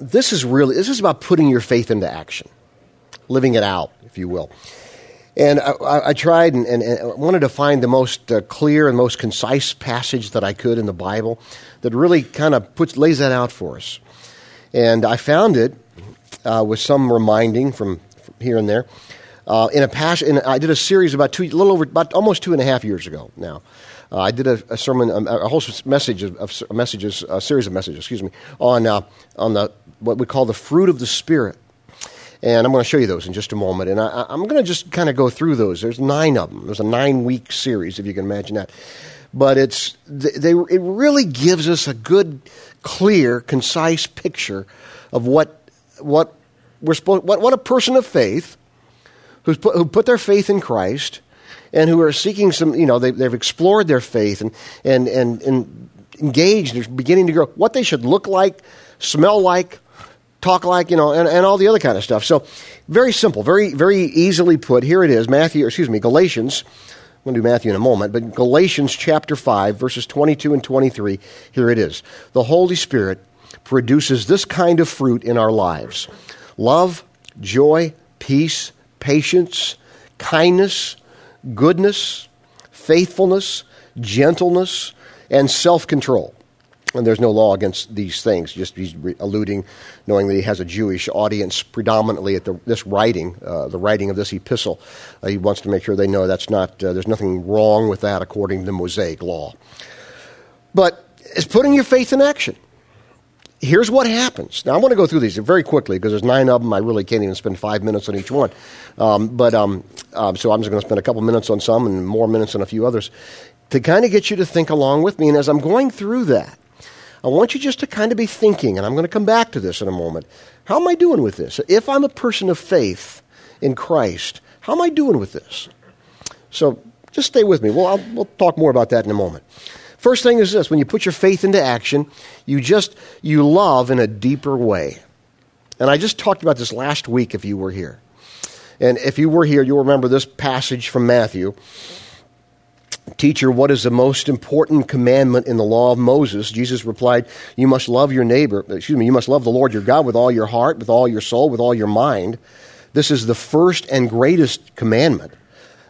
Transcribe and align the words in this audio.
this 0.00 0.32
is 0.32 0.44
really 0.44 0.74
this 0.74 0.88
is 0.88 0.98
about 0.98 1.20
putting 1.20 1.48
your 1.48 1.60
faith 1.60 1.90
into 1.90 2.10
action, 2.10 2.48
living 3.28 3.54
it 3.54 3.62
out, 3.62 3.92
if 4.04 4.18
you 4.18 4.28
will. 4.28 4.50
And 5.36 5.60
I, 5.60 6.08
I 6.08 6.12
tried 6.12 6.54
and, 6.54 6.66
and, 6.66 6.82
and, 6.82 7.18
wanted 7.18 7.40
to 7.40 7.48
find 7.48 7.82
the 7.82 7.88
most 7.88 8.32
uh, 8.32 8.40
clear 8.42 8.88
and 8.88 8.96
most 8.96 9.18
concise 9.18 9.72
passage 9.72 10.32
that 10.32 10.42
I 10.42 10.52
could 10.52 10.76
in 10.76 10.86
the 10.86 10.92
Bible 10.92 11.40
that 11.82 11.94
really 11.94 12.22
kind 12.22 12.54
of 12.54 12.74
puts 12.74 12.96
lays 12.96 13.18
that 13.18 13.30
out 13.30 13.52
for 13.52 13.76
us. 13.76 14.00
And 14.72 15.04
I 15.04 15.16
found 15.16 15.56
it 15.56 15.74
uh, 16.44 16.64
with 16.66 16.80
some 16.80 17.12
reminding 17.12 17.72
from, 17.72 18.00
from 18.22 18.34
here 18.40 18.58
and 18.58 18.68
there 18.68 18.86
uh, 19.46 19.68
in 19.72 19.82
a 19.82 19.88
passage. 19.88 20.36
I 20.44 20.58
did 20.58 20.70
a 20.70 20.76
series 20.76 21.14
about 21.14 21.32
two, 21.32 21.44
a 21.44 21.46
little 21.46 21.72
over, 21.72 21.84
about 21.84 22.12
almost 22.12 22.42
two 22.42 22.52
and 22.52 22.60
a 22.60 22.64
half 22.64 22.84
years 22.84 23.06
ago 23.06 23.30
now. 23.36 23.62
Uh, 24.12 24.18
I 24.18 24.30
did 24.32 24.46
a, 24.46 24.62
a 24.70 24.76
sermon, 24.76 25.10
a, 25.10 25.38
a, 25.38 25.48
whole 25.48 25.62
message 25.84 26.22
of, 26.24 26.36
of, 26.36 26.62
messages, 26.72 27.22
a 27.28 27.40
series 27.40 27.66
of 27.66 27.72
messages, 27.72 27.98
excuse 27.98 28.22
me, 28.22 28.30
on 28.58 28.86
uh, 28.86 29.02
on 29.36 29.54
the 29.54 29.72
what 30.00 30.18
we 30.18 30.26
call 30.26 30.46
the 30.46 30.54
fruit 30.54 30.88
of 30.88 30.98
the 30.98 31.06
spirit. 31.06 31.56
And 32.42 32.66
I'm 32.66 32.72
going 32.72 32.82
to 32.82 32.88
show 32.88 32.96
you 32.96 33.06
those 33.06 33.26
in 33.26 33.34
just 33.34 33.52
a 33.52 33.56
moment. 33.56 33.90
And 33.90 34.00
I, 34.00 34.26
am 34.30 34.44
going 34.44 34.56
to 34.56 34.66
just 34.66 34.90
kind 34.90 35.10
of 35.10 35.16
go 35.16 35.28
through 35.28 35.56
those. 35.56 35.82
There's 35.82 36.00
nine 36.00 36.38
of 36.38 36.50
them. 36.50 36.64
There's 36.64 36.80
a 36.80 36.84
nine 36.84 37.24
week 37.24 37.52
series, 37.52 37.98
if 37.98 38.06
you 38.06 38.14
can 38.14 38.24
imagine 38.24 38.56
that. 38.56 38.70
But 39.32 39.58
it's 39.58 39.96
they, 40.08 40.52
it 40.52 40.80
really 40.80 41.24
gives 41.24 41.68
us 41.68 41.86
a 41.86 41.94
good, 41.94 42.40
clear, 42.82 43.40
concise 43.40 44.06
picture 44.06 44.66
of 45.12 45.26
what 45.26 45.68
what 46.00 46.34
we're 46.80 46.94
supposed 46.94 47.24
what, 47.24 47.40
what 47.40 47.52
a 47.52 47.58
person 47.58 47.94
of 47.94 48.06
faith 48.06 48.56
who's 49.44 49.58
put, 49.58 49.76
who 49.76 49.84
put 49.84 50.06
their 50.06 50.18
faith 50.18 50.50
in 50.50 50.60
Christ 50.60 51.20
and 51.72 51.88
who 51.88 52.00
are 52.00 52.12
seeking 52.12 52.52
some, 52.52 52.74
you 52.74 52.86
know, 52.86 52.98
they, 52.98 53.12
have 53.22 53.34
explored 53.34 53.88
their 53.88 54.00
faith 54.00 54.40
and, 54.40 54.52
and, 54.84 55.08
and, 55.08 55.42
and 55.42 55.90
engaged, 56.18 56.74
they're 56.74 56.88
beginning 56.88 57.26
to 57.28 57.32
grow, 57.32 57.46
what 57.46 57.72
they 57.72 57.82
should 57.82 58.04
look 58.04 58.26
like, 58.26 58.62
smell 58.98 59.40
like, 59.40 59.78
talk 60.40 60.64
like, 60.64 60.90
you 60.90 60.96
know, 60.96 61.12
and, 61.12 61.28
and 61.28 61.44
all 61.44 61.58
the 61.58 61.68
other 61.68 61.78
kind 61.78 61.96
of 61.96 62.04
stuff. 62.04 62.24
So, 62.24 62.44
very 62.88 63.12
simple, 63.12 63.42
very, 63.42 63.72
very 63.74 64.02
easily 64.02 64.56
put. 64.56 64.82
Here 64.82 65.04
it 65.04 65.10
is, 65.10 65.28
Matthew, 65.28 65.66
excuse 65.66 65.88
me, 65.88 65.98
Galatians. 65.98 66.64
I'm 67.20 67.24
going 67.24 67.34
to 67.34 67.40
do 67.42 67.48
Matthew 67.48 67.70
in 67.70 67.76
a 67.76 67.80
moment, 67.80 68.14
but 68.14 68.34
Galatians 68.34 68.92
chapter 68.92 69.36
5, 69.36 69.76
verses 69.76 70.06
22 70.06 70.54
and 70.54 70.64
23, 70.64 71.20
here 71.52 71.68
it 71.68 71.78
is. 71.78 72.02
The 72.32 72.42
Holy 72.42 72.76
Spirit 72.76 73.22
produces 73.64 74.26
this 74.26 74.46
kind 74.46 74.80
of 74.80 74.88
fruit 74.88 75.22
in 75.22 75.36
our 75.36 75.52
lives 75.52 76.08
love, 76.56 77.04
joy, 77.40 77.94
peace, 78.18 78.72
patience, 79.00 79.76
kindness, 80.16 80.96
goodness, 81.54 82.28
faithfulness, 82.70 83.64
gentleness, 83.98 84.92
and 85.30 85.50
self 85.50 85.86
control. 85.86 86.34
And 86.92 87.06
there's 87.06 87.20
no 87.20 87.30
law 87.30 87.54
against 87.54 87.94
these 87.94 88.22
things. 88.22 88.52
Just 88.52 88.74
he's 88.74 88.94
alluding, 89.20 89.64
knowing 90.08 90.26
that 90.26 90.34
he 90.34 90.42
has 90.42 90.58
a 90.58 90.64
Jewish 90.64 91.08
audience 91.08 91.62
predominantly 91.62 92.34
at 92.34 92.44
the, 92.44 92.58
this 92.66 92.84
writing, 92.84 93.36
uh, 93.46 93.68
the 93.68 93.78
writing 93.78 94.10
of 94.10 94.16
this 94.16 94.32
epistle. 94.32 94.80
Uh, 95.22 95.28
he 95.28 95.38
wants 95.38 95.60
to 95.60 95.68
make 95.68 95.84
sure 95.84 95.94
they 95.94 96.08
know 96.08 96.26
that's 96.26 96.50
not. 96.50 96.82
Uh, 96.82 96.92
there's 96.92 97.06
nothing 97.06 97.46
wrong 97.46 97.88
with 97.88 98.00
that 98.00 98.22
according 98.22 98.60
to 98.60 98.66
the 98.66 98.72
Mosaic 98.72 99.22
law. 99.22 99.54
But 100.74 101.06
it's 101.36 101.46
putting 101.46 101.74
your 101.74 101.84
faith 101.84 102.12
in 102.12 102.20
action 102.20 102.56
here's 103.60 103.90
what 103.90 104.06
happens. 104.06 104.64
Now, 104.64 104.74
I 104.74 104.76
want 104.78 104.90
to 104.92 104.96
go 104.96 105.06
through 105.06 105.20
these 105.20 105.36
very 105.36 105.62
quickly 105.62 105.98
because 105.98 106.12
there's 106.12 106.24
nine 106.24 106.48
of 106.48 106.62
them. 106.62 106.72
I 106.72 106.78
really 106.78 107.04
can't 107.04 107.22
even 107.22 107.34
spend 107.34 107.58
five 107.58 107.82
minutes 107.82 108.08
on 108.08 108.16
each 108.16 108.30
one. 108.30 108.50
Um, 108.98 109.28
but 109.28 109.54
um, 109.54 109.84
um, 110.14 110.36
so 110.36 110.52
I'm 110.52 110.60
just 110.60 110.70
going 110.70 110.80
to 110.80 110.86
spend 110.86 110.98
a 110.98 111.02
couple 111.02 111.22
minutes 111.22 111.50
on 111.50 111.60
some 111.60 111.86
and 111.86 112.06
more 112.06 112.26
minutes 112.26 112.54
on 112.54 112.62
a 112.62 112.66
few 112.66 112.86
others 112.86 113.10
to 113.70 113.80
kind 113.80 114.04
of 114.04 114.10
get 114.10 114.30
you 114.30 114.36
to 114.36 114.46
think 114.46 114.70
along 114.70 115.02
with 115.02 115.18
me. 115.18 115.28
And 115.28 115.36
as 115.36 115.48
I'm 115.48 115.58
going 115.60 115.90
through 115.90 116.24
that, 116.26 116.58
I 117.22 117.28
want 117.28 117.54
you 117.54 117.60
just 117.60 117.80
to 117.80 117.86
kind 117.86 118.12
of 118.12 118.18
be 118.18 118.26
thinking, 118.26 118.78
and 118.78 118.86
I'm 118.86 118.94
going 118.94 119.04
to 119.04 119.08
come 119.08 119.26
back 119.26 119.52
to 119.52 119.60
this 119.60 119.82
in 119.82 119.88
a 119.88 119.92
moment. 119.92 120.26
How 120.64 120.80
am 120.80 120.88
I 120.88 120.94
doing 120.94 121.22
with 121.22 121.36
this? 121.36 121.60
If 121.68 121.88
I'm 121.88 122.02
a 122.02 122.08
person 122.08 122.48
of 122.48 122.58
faith 122.58 123.22
in 123.60 123.74
Christ, 123.74 124.40
how 124.60 124.72
am 124.72 124.80
I 124.80 124.88
doing 124.88 125.18
with 125.18 125.32
this? 125.32 125.68
So 126.50 126.82
just 127.12 127.28
stay 127.28 127.44
with 127.44 127.62
me. 127.62 127.70
Well, 127.70 127.86
I'll, 127.86 128.04
we'll 128.14 128.28
talk 128.38 128.56
more 128.56 128.70
about 128.70 128.88
that 128.90 129.04
in 129.04 129.10
a 129.10 129.14
moment. 129.14 129.44
First 130.00 130.22
thing 130.22 130.38
is 130.38 130.50
this 130.50 130.70
when 130.70 130.78
you 130.78 130.86
put 130.86 131.04
your 131.04 131.12
faith 131.12 131.44
into 131.44 131.62
action, 131.62 132.10
you 132.46 132.62
just 132.62 132.96
you 133.20 133.46
love 133.46 133.90
in 133.90 133.98
a 133.98 134.06
deeper 134.06 134.56
way. 134.56 134.96
And 135.78 135.90
I 135.90 135.98
just 135.98 136.18
talked 136.18 136.42
about 136.42 136.56
this 136.56 136.72
last 136.72 137.06
week 137.06 137.34
if 137.34 137.44
you 137.44 137.58
were 137.58 137.70
here. 137.70 138.00
And 138.80 138.96
if 138.96 139.18
you 139.18 139.28
were 139.28 139.44
here, 139.44 139.60
you'll 139.60 139.80
remember 139.80 140.08
this 140.08 140.24
passage 140.24 140.88
from 140.88 141.06
Matthew. 141.06 141.52
Teacher, 143.18 143.50
what 143.50 143.70
is 143.70 143.82
the 143.82 143.90
most 143.90 144.30
important 144.30 144.88
commandment 144.88 145.46
in 145.46 145.58
the 145.58 145.64
law 145.64 145.92
of 145.92 145.98
Moses? 145.98 146.50
Jesus 146.50 146.86
replied, 146.86 147.26
You 147.56 147.68
must 147.68 147.86
love 147.86 148.10
your 148.10 148.24
neighbor, 148.24 148.64
excuse 148.70 148.96
me, 148.96 149.04
you 149.04 149.12
must 149.12 149.28
love 149.28 149.44
the 149.44 149.50
Lord 149.50 149.74
your 149.74 149.82
God 149.82 150.06
with 150.06 150.16
all 150.16 150.30
your 150.30 150.46
heart, 150.46 150.78
with 150.78 150.88
all 150.88 151.06
your 151.06 151.20
soul, 151.20 151.50
with 151.50 151.60
all 151.60 151.74
your 151.74 151.86
mind. 151.86 152.38
This 152.94 153.10
is 153.10 153.26
the 153.26 153.34
first 153.34 153.86
and 153.90 154.08
greatest 154.08 154.74
commandment. 154.76 155.34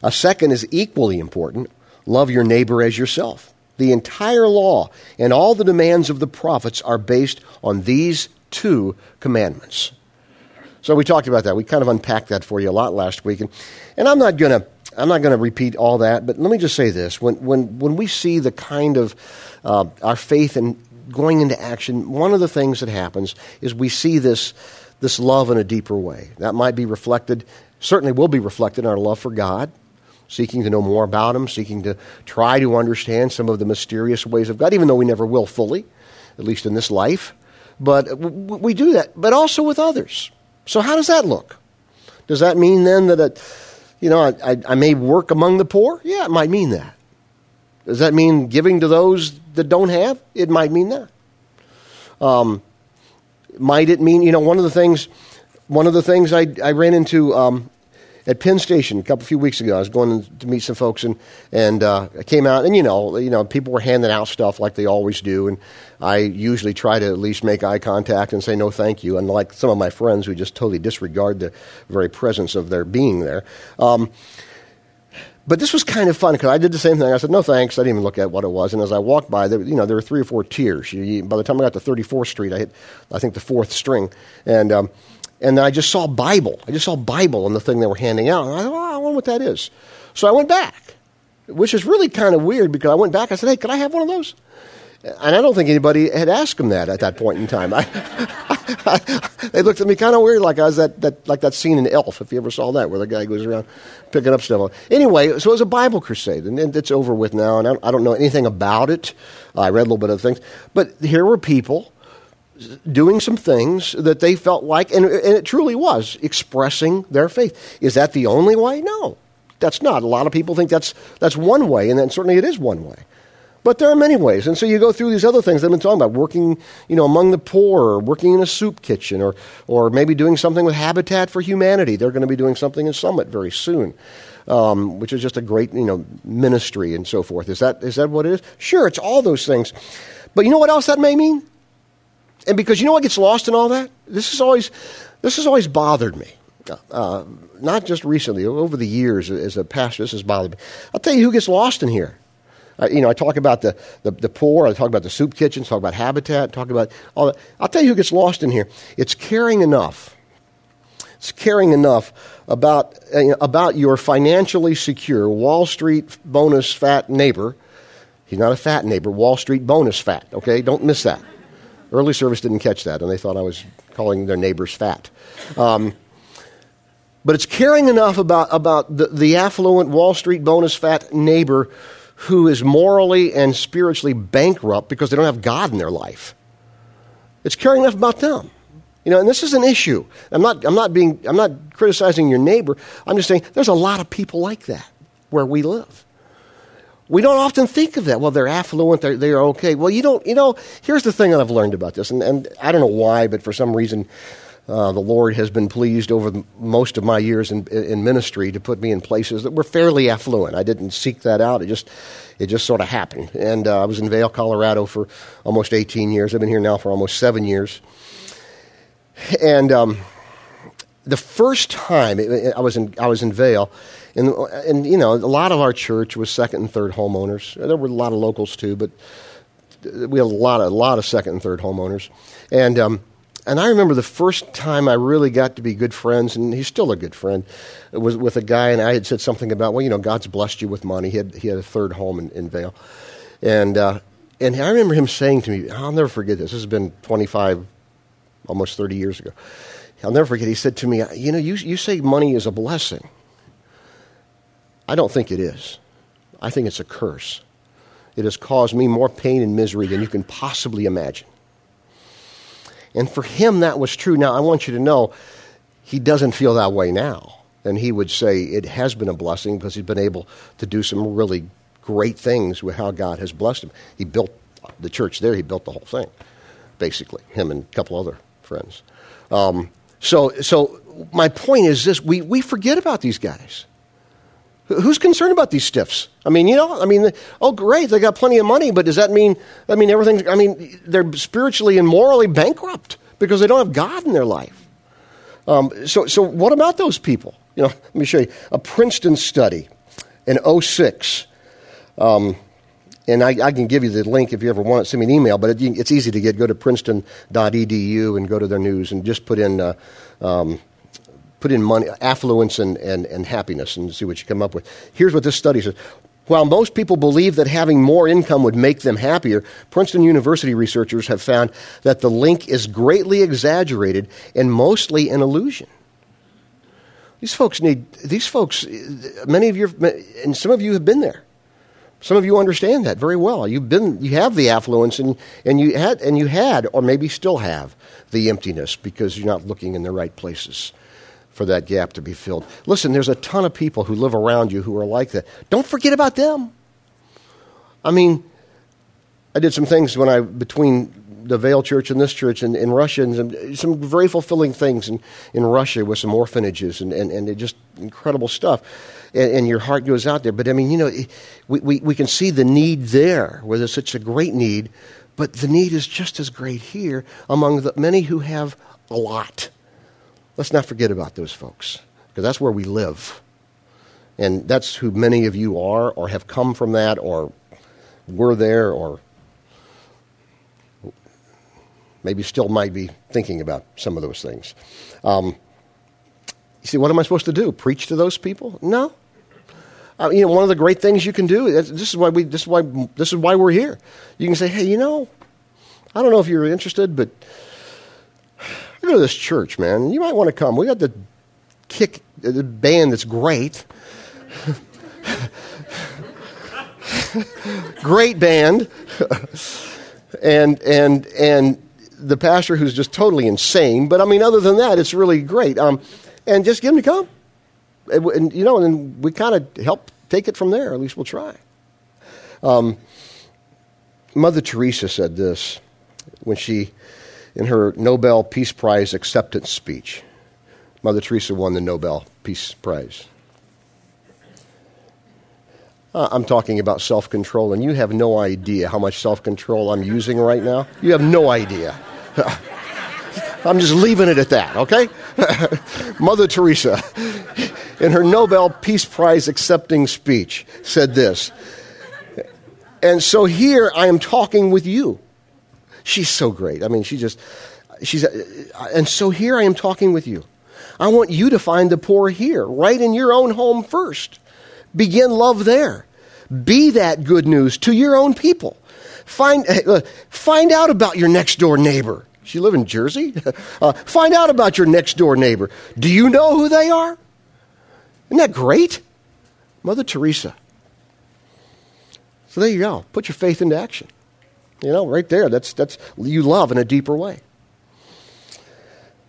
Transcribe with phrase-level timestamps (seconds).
[0.03, 1.71] A second is equally important
[2.06, 3.54] love your neighbor as yourself.
[3.80, 8.94] The entire law and all the demands of the prophets are based on these two
[9.20, 9.92] commandments.
[10.82, 11.56] So we talked about that.
[11.56, 13.41] We kind of unpacked that for you a lot last week.
[13.41, 13.48] And,
[13.96, 14.66] and I'm not going to.
[14.98, 17.22] I'm not going to repeat all that, but let me just say this.
[17.22, 19.14] When, when, when we see the kind of
[19.64, 20.76] uh, our faith and
[21.12, 24.52] going into action, one of the things that happens is we see this,
[24.98, 26.30] this love in a deeper way.
[26.38, 27.44] That might be reflected,
[27.78, 29.70] certainly will be reflected in our love for God,
[30.30, 34.24] seeking to know more about Him, seeking to try to understand some of the mysterious
[34.24, 35.84] ways of God, even though we never will fully,
[36.38, 37.34] at least in this life.
[37.80, 40.30] But we do that, but also with others.
[40.66, 41.58] So, how does that look?
[42.28, 43.42] Does that mean then that, it,
[44.00, 46.00] you know, I, I may work among the poor?
[46.04, 46.94] Yeah, it might mean that.
[47.86, 50.22] Does that mean giving to those that don't have?
[50.34, 51.10] It might mean that.
[52.20, 52.62] Um,
[53.58, 55.08] might it mean, you know, one of the things,
[55.66, 57.70] one of the things I, I ran into um,
[58.30, 59.74] at Penn Station a couple few weeks ago.
[59.74, 61.18] I was going to meet some folks and
[61.50, 64.60] and uh, I came out and you know you know people were handing out stuff
[64.60, 65.58] like they always do, and
[66.00, 69.52] I usually try to at least make eye contact and say no thank you, unlike
[69.52, 71.52] some of my friends who just totally disregard the
[71.88, 73.44] very presence of their being there.
[73.80, 74.10] Um,
[75.47, 77.12] but this was kind of fun because I did the same thing.
[77.12, 77.76] I said, no thanks.
[77.76, 78.72] I didn't even look at what it was.
[78.72, 80.92] And as I walked by, there, you know, there were three or four tiers.
[80.92, 82.72] You, you, by the time I got to 34th Street, I hit,
[83.10, 84.12] I think, the fourth string.
[84.47, 84.91] And um,
[85.41, 86.61] and then I just saw Bible.
[86.69, 88.47] I just saw Bible on the thing they were handing out.
[88.47, 89.71] And I thought, oh, I wonder what that is.
[90.15, 90.95] So I went back,
[91.47, 93.33] which is really kind of weird because I went back.
[93.33, 94.34] I said, hey, could I have one of those?
[95.03, 97.73] And I don't think anybody had asked him that at that point in time.
[97.75, 97.87] I,
[98.87, 101.54] I, they looked at me kind of weird, like I was that, that, like that
[101.54, 103.66] scene in Elf, if you ever saw that, where the guy goes around
[104.13, 104.72] picking up stuff.
[104.91, 107.84] Anyway, so it was a Bible crusade, and it's over with now, and I don't,
[107.86, 109.15] I don't know anything about it.
[109.57, 110.39] I read a little bit of things.
[110.75, 111.91] But here were people
[112.91, 117.78] doing some things that they felt like, and, and it truly was, expressing their faith.
[117.80, 118.83] Is that the only way?
[118.83, 119.16] No,
[119.60, 120.03] that's not.
[120.03, 122.84] A lot of people think that's, that's one way, and then certainly it is one
[122.84, 122.97] way.
[123.62, 124.47] But there are many ways.
[124.47, 126.57] And so you go through these other things I've been talking about, working,
[126.89, 129.34] you know, among the poor, or working in a soup kitchen, or,
[129.66, 131.97] or maybe doing something with Habitat for Humanity.
[131.97, 133.92] They're going to be doing something in Summit very soon,
[134.48, 137.51] um, which is just a great, you know, ministry and so forth.
[137.51, 138.42] Is that, is that what it is?
[138.57, 139.74] Sure, it's all those things.
[140.34, 141.42] But you know what else that may mean?
[142.50, 143.88] And because you know what gets lost in all that?
[144.08, 144.72] This has always,
[145.22, 146.26] this has always bothered me.
[146.91, 147.24] Uh,
[147.60, 150.56] not just recently, over the years as a pastor, this has bothered me.
[150.92, 152.18] I'll tell you who gets lost in here.
[152.80, 155.36] Uh, you know, I talk about the, the, the, poor, I talk about the soup
[155.36, 157.36] kitchens, talk about habitat, talk about all that.
[157.60, 158.68] I'll tell you who gets lost in here.
[158.97, 160.16] It's caring enough.
[161.14, 162.12] It's caring enough
[162.48, 167.54] about, uh, about your financially secure Wall Street bonus fat neighbor.
[168.26, 170.62] He's not a fat neighbor, Wall Street bonus fat, okay?
[170.62, 171.20] Don't miss that.
[171.92, 173.65] Early service didn't catch that, and they thought I was
[173.95, 175.10] calling their neighbors fat.
[175.57, 175.95] Um,
[177.25, 181.69] but it's caring enough about, about the, the affluent Wall Street bonus fat neighbor
[182.15, 186.34] who is morally and spiritually bankrupt because they don't have God in their life.
[187.45, 188.51] It's caring enough about them.
[189.04, 190.04] You know, and this is an issue.
[190.31, 192.77] I'm not, I'm not being, I'm not criticizing your neighbor.
[193.07, 194.86] I'm just saying there's a lot of people like that
[195.31, 196.04] where we live.
[197.10, 198.21] We don't often think of that.
[198.21, 199.74] Well, they're affluent, they're, they're okay.
[199.74, 202.47] Well, you don't, you know, here's the thing that I've learned about this, and, and
[202.62, 204.09] I don't know why, but for some reason,
[204.68, 208.53] uh, the Lord has been pleased over the, most of my years in, in, ministry
[208.53, 210.54] to put me in places that were fairly affluent.
[210.54, 211.91] I didn't seek that out; it just
[212.39, 213.34] it just sort of happened.
[213.34, 215.09] And uh, I was in Vail, Colorado, for
[215.42, 216.33] almost 18 years.
[216.33, 217.80] I've been here now for almost seven years.
[219.42, 219.98] And um,
[221.04, 223.70] the first time I was in I was in Vail,
[224.14, 227.54] and and you know a lot of our church was second and third homeowners.
[227.54, 228.91] There were a lot of locals too, but
[229.82, 232.08] we had a lot of a lot of second and third homeowners,
[232.50, 232.78] and.
[232.78, 233.00] Um,
[233.47, 236.66] and I remember the first time I really got to be good friends, and he's
[236.66, 237.42] still a good friend,
[237.91, 240.60] was with a guy, and I had said something about, well, you know, God's blessed
[240.60, 241.08] you with money.
[241.08, 242.74] He had, he had a third home in, in Vail.
[243.41, 244.00] And, uh,
[244.41, 246.50] and I remember him saying to me, I'll never forget this.
[246.50, 247.66] This has been 25,
[248.47, 249.32] almost 30 years ago.
[250.02, 250.48] I'll never forget.
[250.48, 253.08] He said to me, You know, you, you say money is a blessing.
[254.88, 255.78] I don't think it is.
[256.40, 257.42] I think it's a curse.
[258.16, 261.28] It has caused me more pain and misery than you can possibly imagine.
[262.94, 264.16] And for him, that was true.
[264.16, 265.12] Now, I want you to know
[265.85, 267.37] he doesn't feel that way now.
[267.64, 270.26] And he would say it has been a blessing because he's been able
[270.58, 271.44] to do some really
[271.82, 273.70] great things with how God has blessed him.
[273.99, 274.30] He built
[274.78, 276.06] the church there, he built the whole thing,
[276.78, 278.82] basically, him and a couple other friends.
[279.30, 279.70] Um,
[280.00, 280.80] so, so
[281.12, 283.66] my point is this we, we forget about these guys.
[284.66, 286.08] Who's concerned about these stiffs?
[286.25, 288.97] I mean, you know, I mean, oh, great, they got plenty of money, but does
[288.97, 289.37] that mean,
[289.68, 294.06] I mean, everything, I mean, they're spiritually and morally bankrupt because they don't have God
[294.06, 294.68] in their life.
[295.49, 297.35] Um, so, so what about those people?
[297.56, 299.68] You know, let me show you a Princeton study
[300.26, 301.26] in 06.
[301.99, 302.37] Um,
[303.11, 304.90] and I, I, can give you the link if you ever want it.
[304.90, 306.38] Send me an email, but it, it's easy to get.
[306.38, 309.75] Go to princeton.edu and go to their news and just put in uh,
[310.21, 310.61] um,
[311.40, 314.68] put in money, affluence and, and, and happiness and see what you come up with.
[314.95, 315.75] Here's what this study says.
[316.26, 321.09] While most people believe that having more income would make them happier, Princeton University researchers
[321.09, 321.50] have found
[321.83, 325.66] that the link is greatly exaggerated and mostly an illusion.
[327.18, 328.64] These folks need, these folks,
[329.26, 329.75] many of you,
[330.25, 331.25] and some of you have been there.
[332.00, 333.47] Some of you understand that very well.
[333.47, 337.08] You've been, you have the affluence, and, and you had, and you had, or maybe
[337.08, 337.76] still have,
[338.11, 340.73] the emptiness because you're not looking in the right places
[341.30, 342.44] for that gap to be filled.
[342.66, 345.26] Listen, there's a ton of people who live around you who are like that.
[345.50, 346.52] Don't forget about them.
[347.85, 348.25] I mean,
[349.35, 350.92] I did some things when I, between
[351.23, 354.88] the Vail Church and this church in, in Russia, and some, some, very fulfilling things
[354.88, 355.00] in,
[355.32, 358.62] in Russia with some orphanages and, and, and just incredible stuff.
[359.12, 360.33] And, and, your heart goes out there.
[360.33, 360.90] But I mean, you know,
[361.49, 364.71] we, we, we can see the need there, where there's such a great need,
[365.17, 368.57] but the need is just as great here among the many who have
[368.88, 369.50] a lot.
[370.37, 373.21] Let's not forget about those folks because that's where we live.
[374.17, 377.33] And that's who many of you are, or have come from that, or
[378.07, 379.00] were there, or
[382.02, 384.55] maybe still might be thinking about some of those things.
[385.05, 385.37] Um,
[386.62, 387.52] you see, what am I supposed to do?
[387.52, 388.59] Preach to those people?
[388.61, 388.93] No.
[390.00, 391.52] Uh, you know, one of the great things you can do.
[391.52, 392.23] This is why we.
[392.23, 392.62] This is why.
[392.97, 393.78] This is why we're here.
[394.16, 395.09] You can say, "Hey, you know,
[395.95, 397.11] I don't know if you're interested, but
[398.40, 399.90] I go to this church, man.
[399.90, 400.57] You might want to come.
[400.57, 400.90] We got the
[401.69, 403.66] kick the band that's great.
[407.83, 408.69] great band.
[410.23, 411.62] and and and
[411.99, 413.88] the pastor who's just totally insane.
[413.88, 415.59] But I mean, other than that, it's really great.
[415.59, 415.80] Um,
[416.26, 417.09] and just get him to come.
[417.93, 420.75] And, and you know, and we kind of help take it from there.
[420.75, 421.35] At least we'll try.
[422.43, 422.77] Um,
[424.15, 425.61] Mother Teresa said this
[426.25, 426.71] when she
[427.35, 430.03] in her Nobel Peace Prize acceptance speech.
[430.83, 433.07] Mother Teresa won the Nobel Peace Prize.
[435.93, 439.73] Uh, I'm talking about self control, and you have no idea how much self control
[439.73, 440.67] I'm using right now.
[440.83, 441.79] You have no idea.
[443.45, 444.89] I'm just leaving it at that, okay?
[445.99, 446.83] Mother Teresa,
[447.81, 451.33] in her Nobel Peace Prize accepting speech, said this.
[452.83, 454.99] And so here I am talking with you.
[455.83, 456.63] She's so great.
[456.63, 457.19] I mean, she just,
[457.83, 460.25] she's, and so here I am talking with you.
[460.79, 464.19] I want you to find the poor here, right in your own home first.
[464.75, 465.87] Begin love there.
[466.45, 468.57] Be that good news to your own people.
[469.05, 472.07] Find, uh, find out about your next door neighbor.
[472.23, 473.15] She live in Jersey?
[473.63, 475.51] Uh, find out about your next door neighbor.
[475.79, 476.97] Do you know who they are?
[478.11, 478.81] Isn't that great?
[479.62, 480.35] Mother Teresa.
[482.29, 482.85] So there you go.
[482.93, 483.88] Put your faith into action.
[484.62, 485.29] You know, right there.
[485.29, 487.21] That's, that's you love in a deeper way.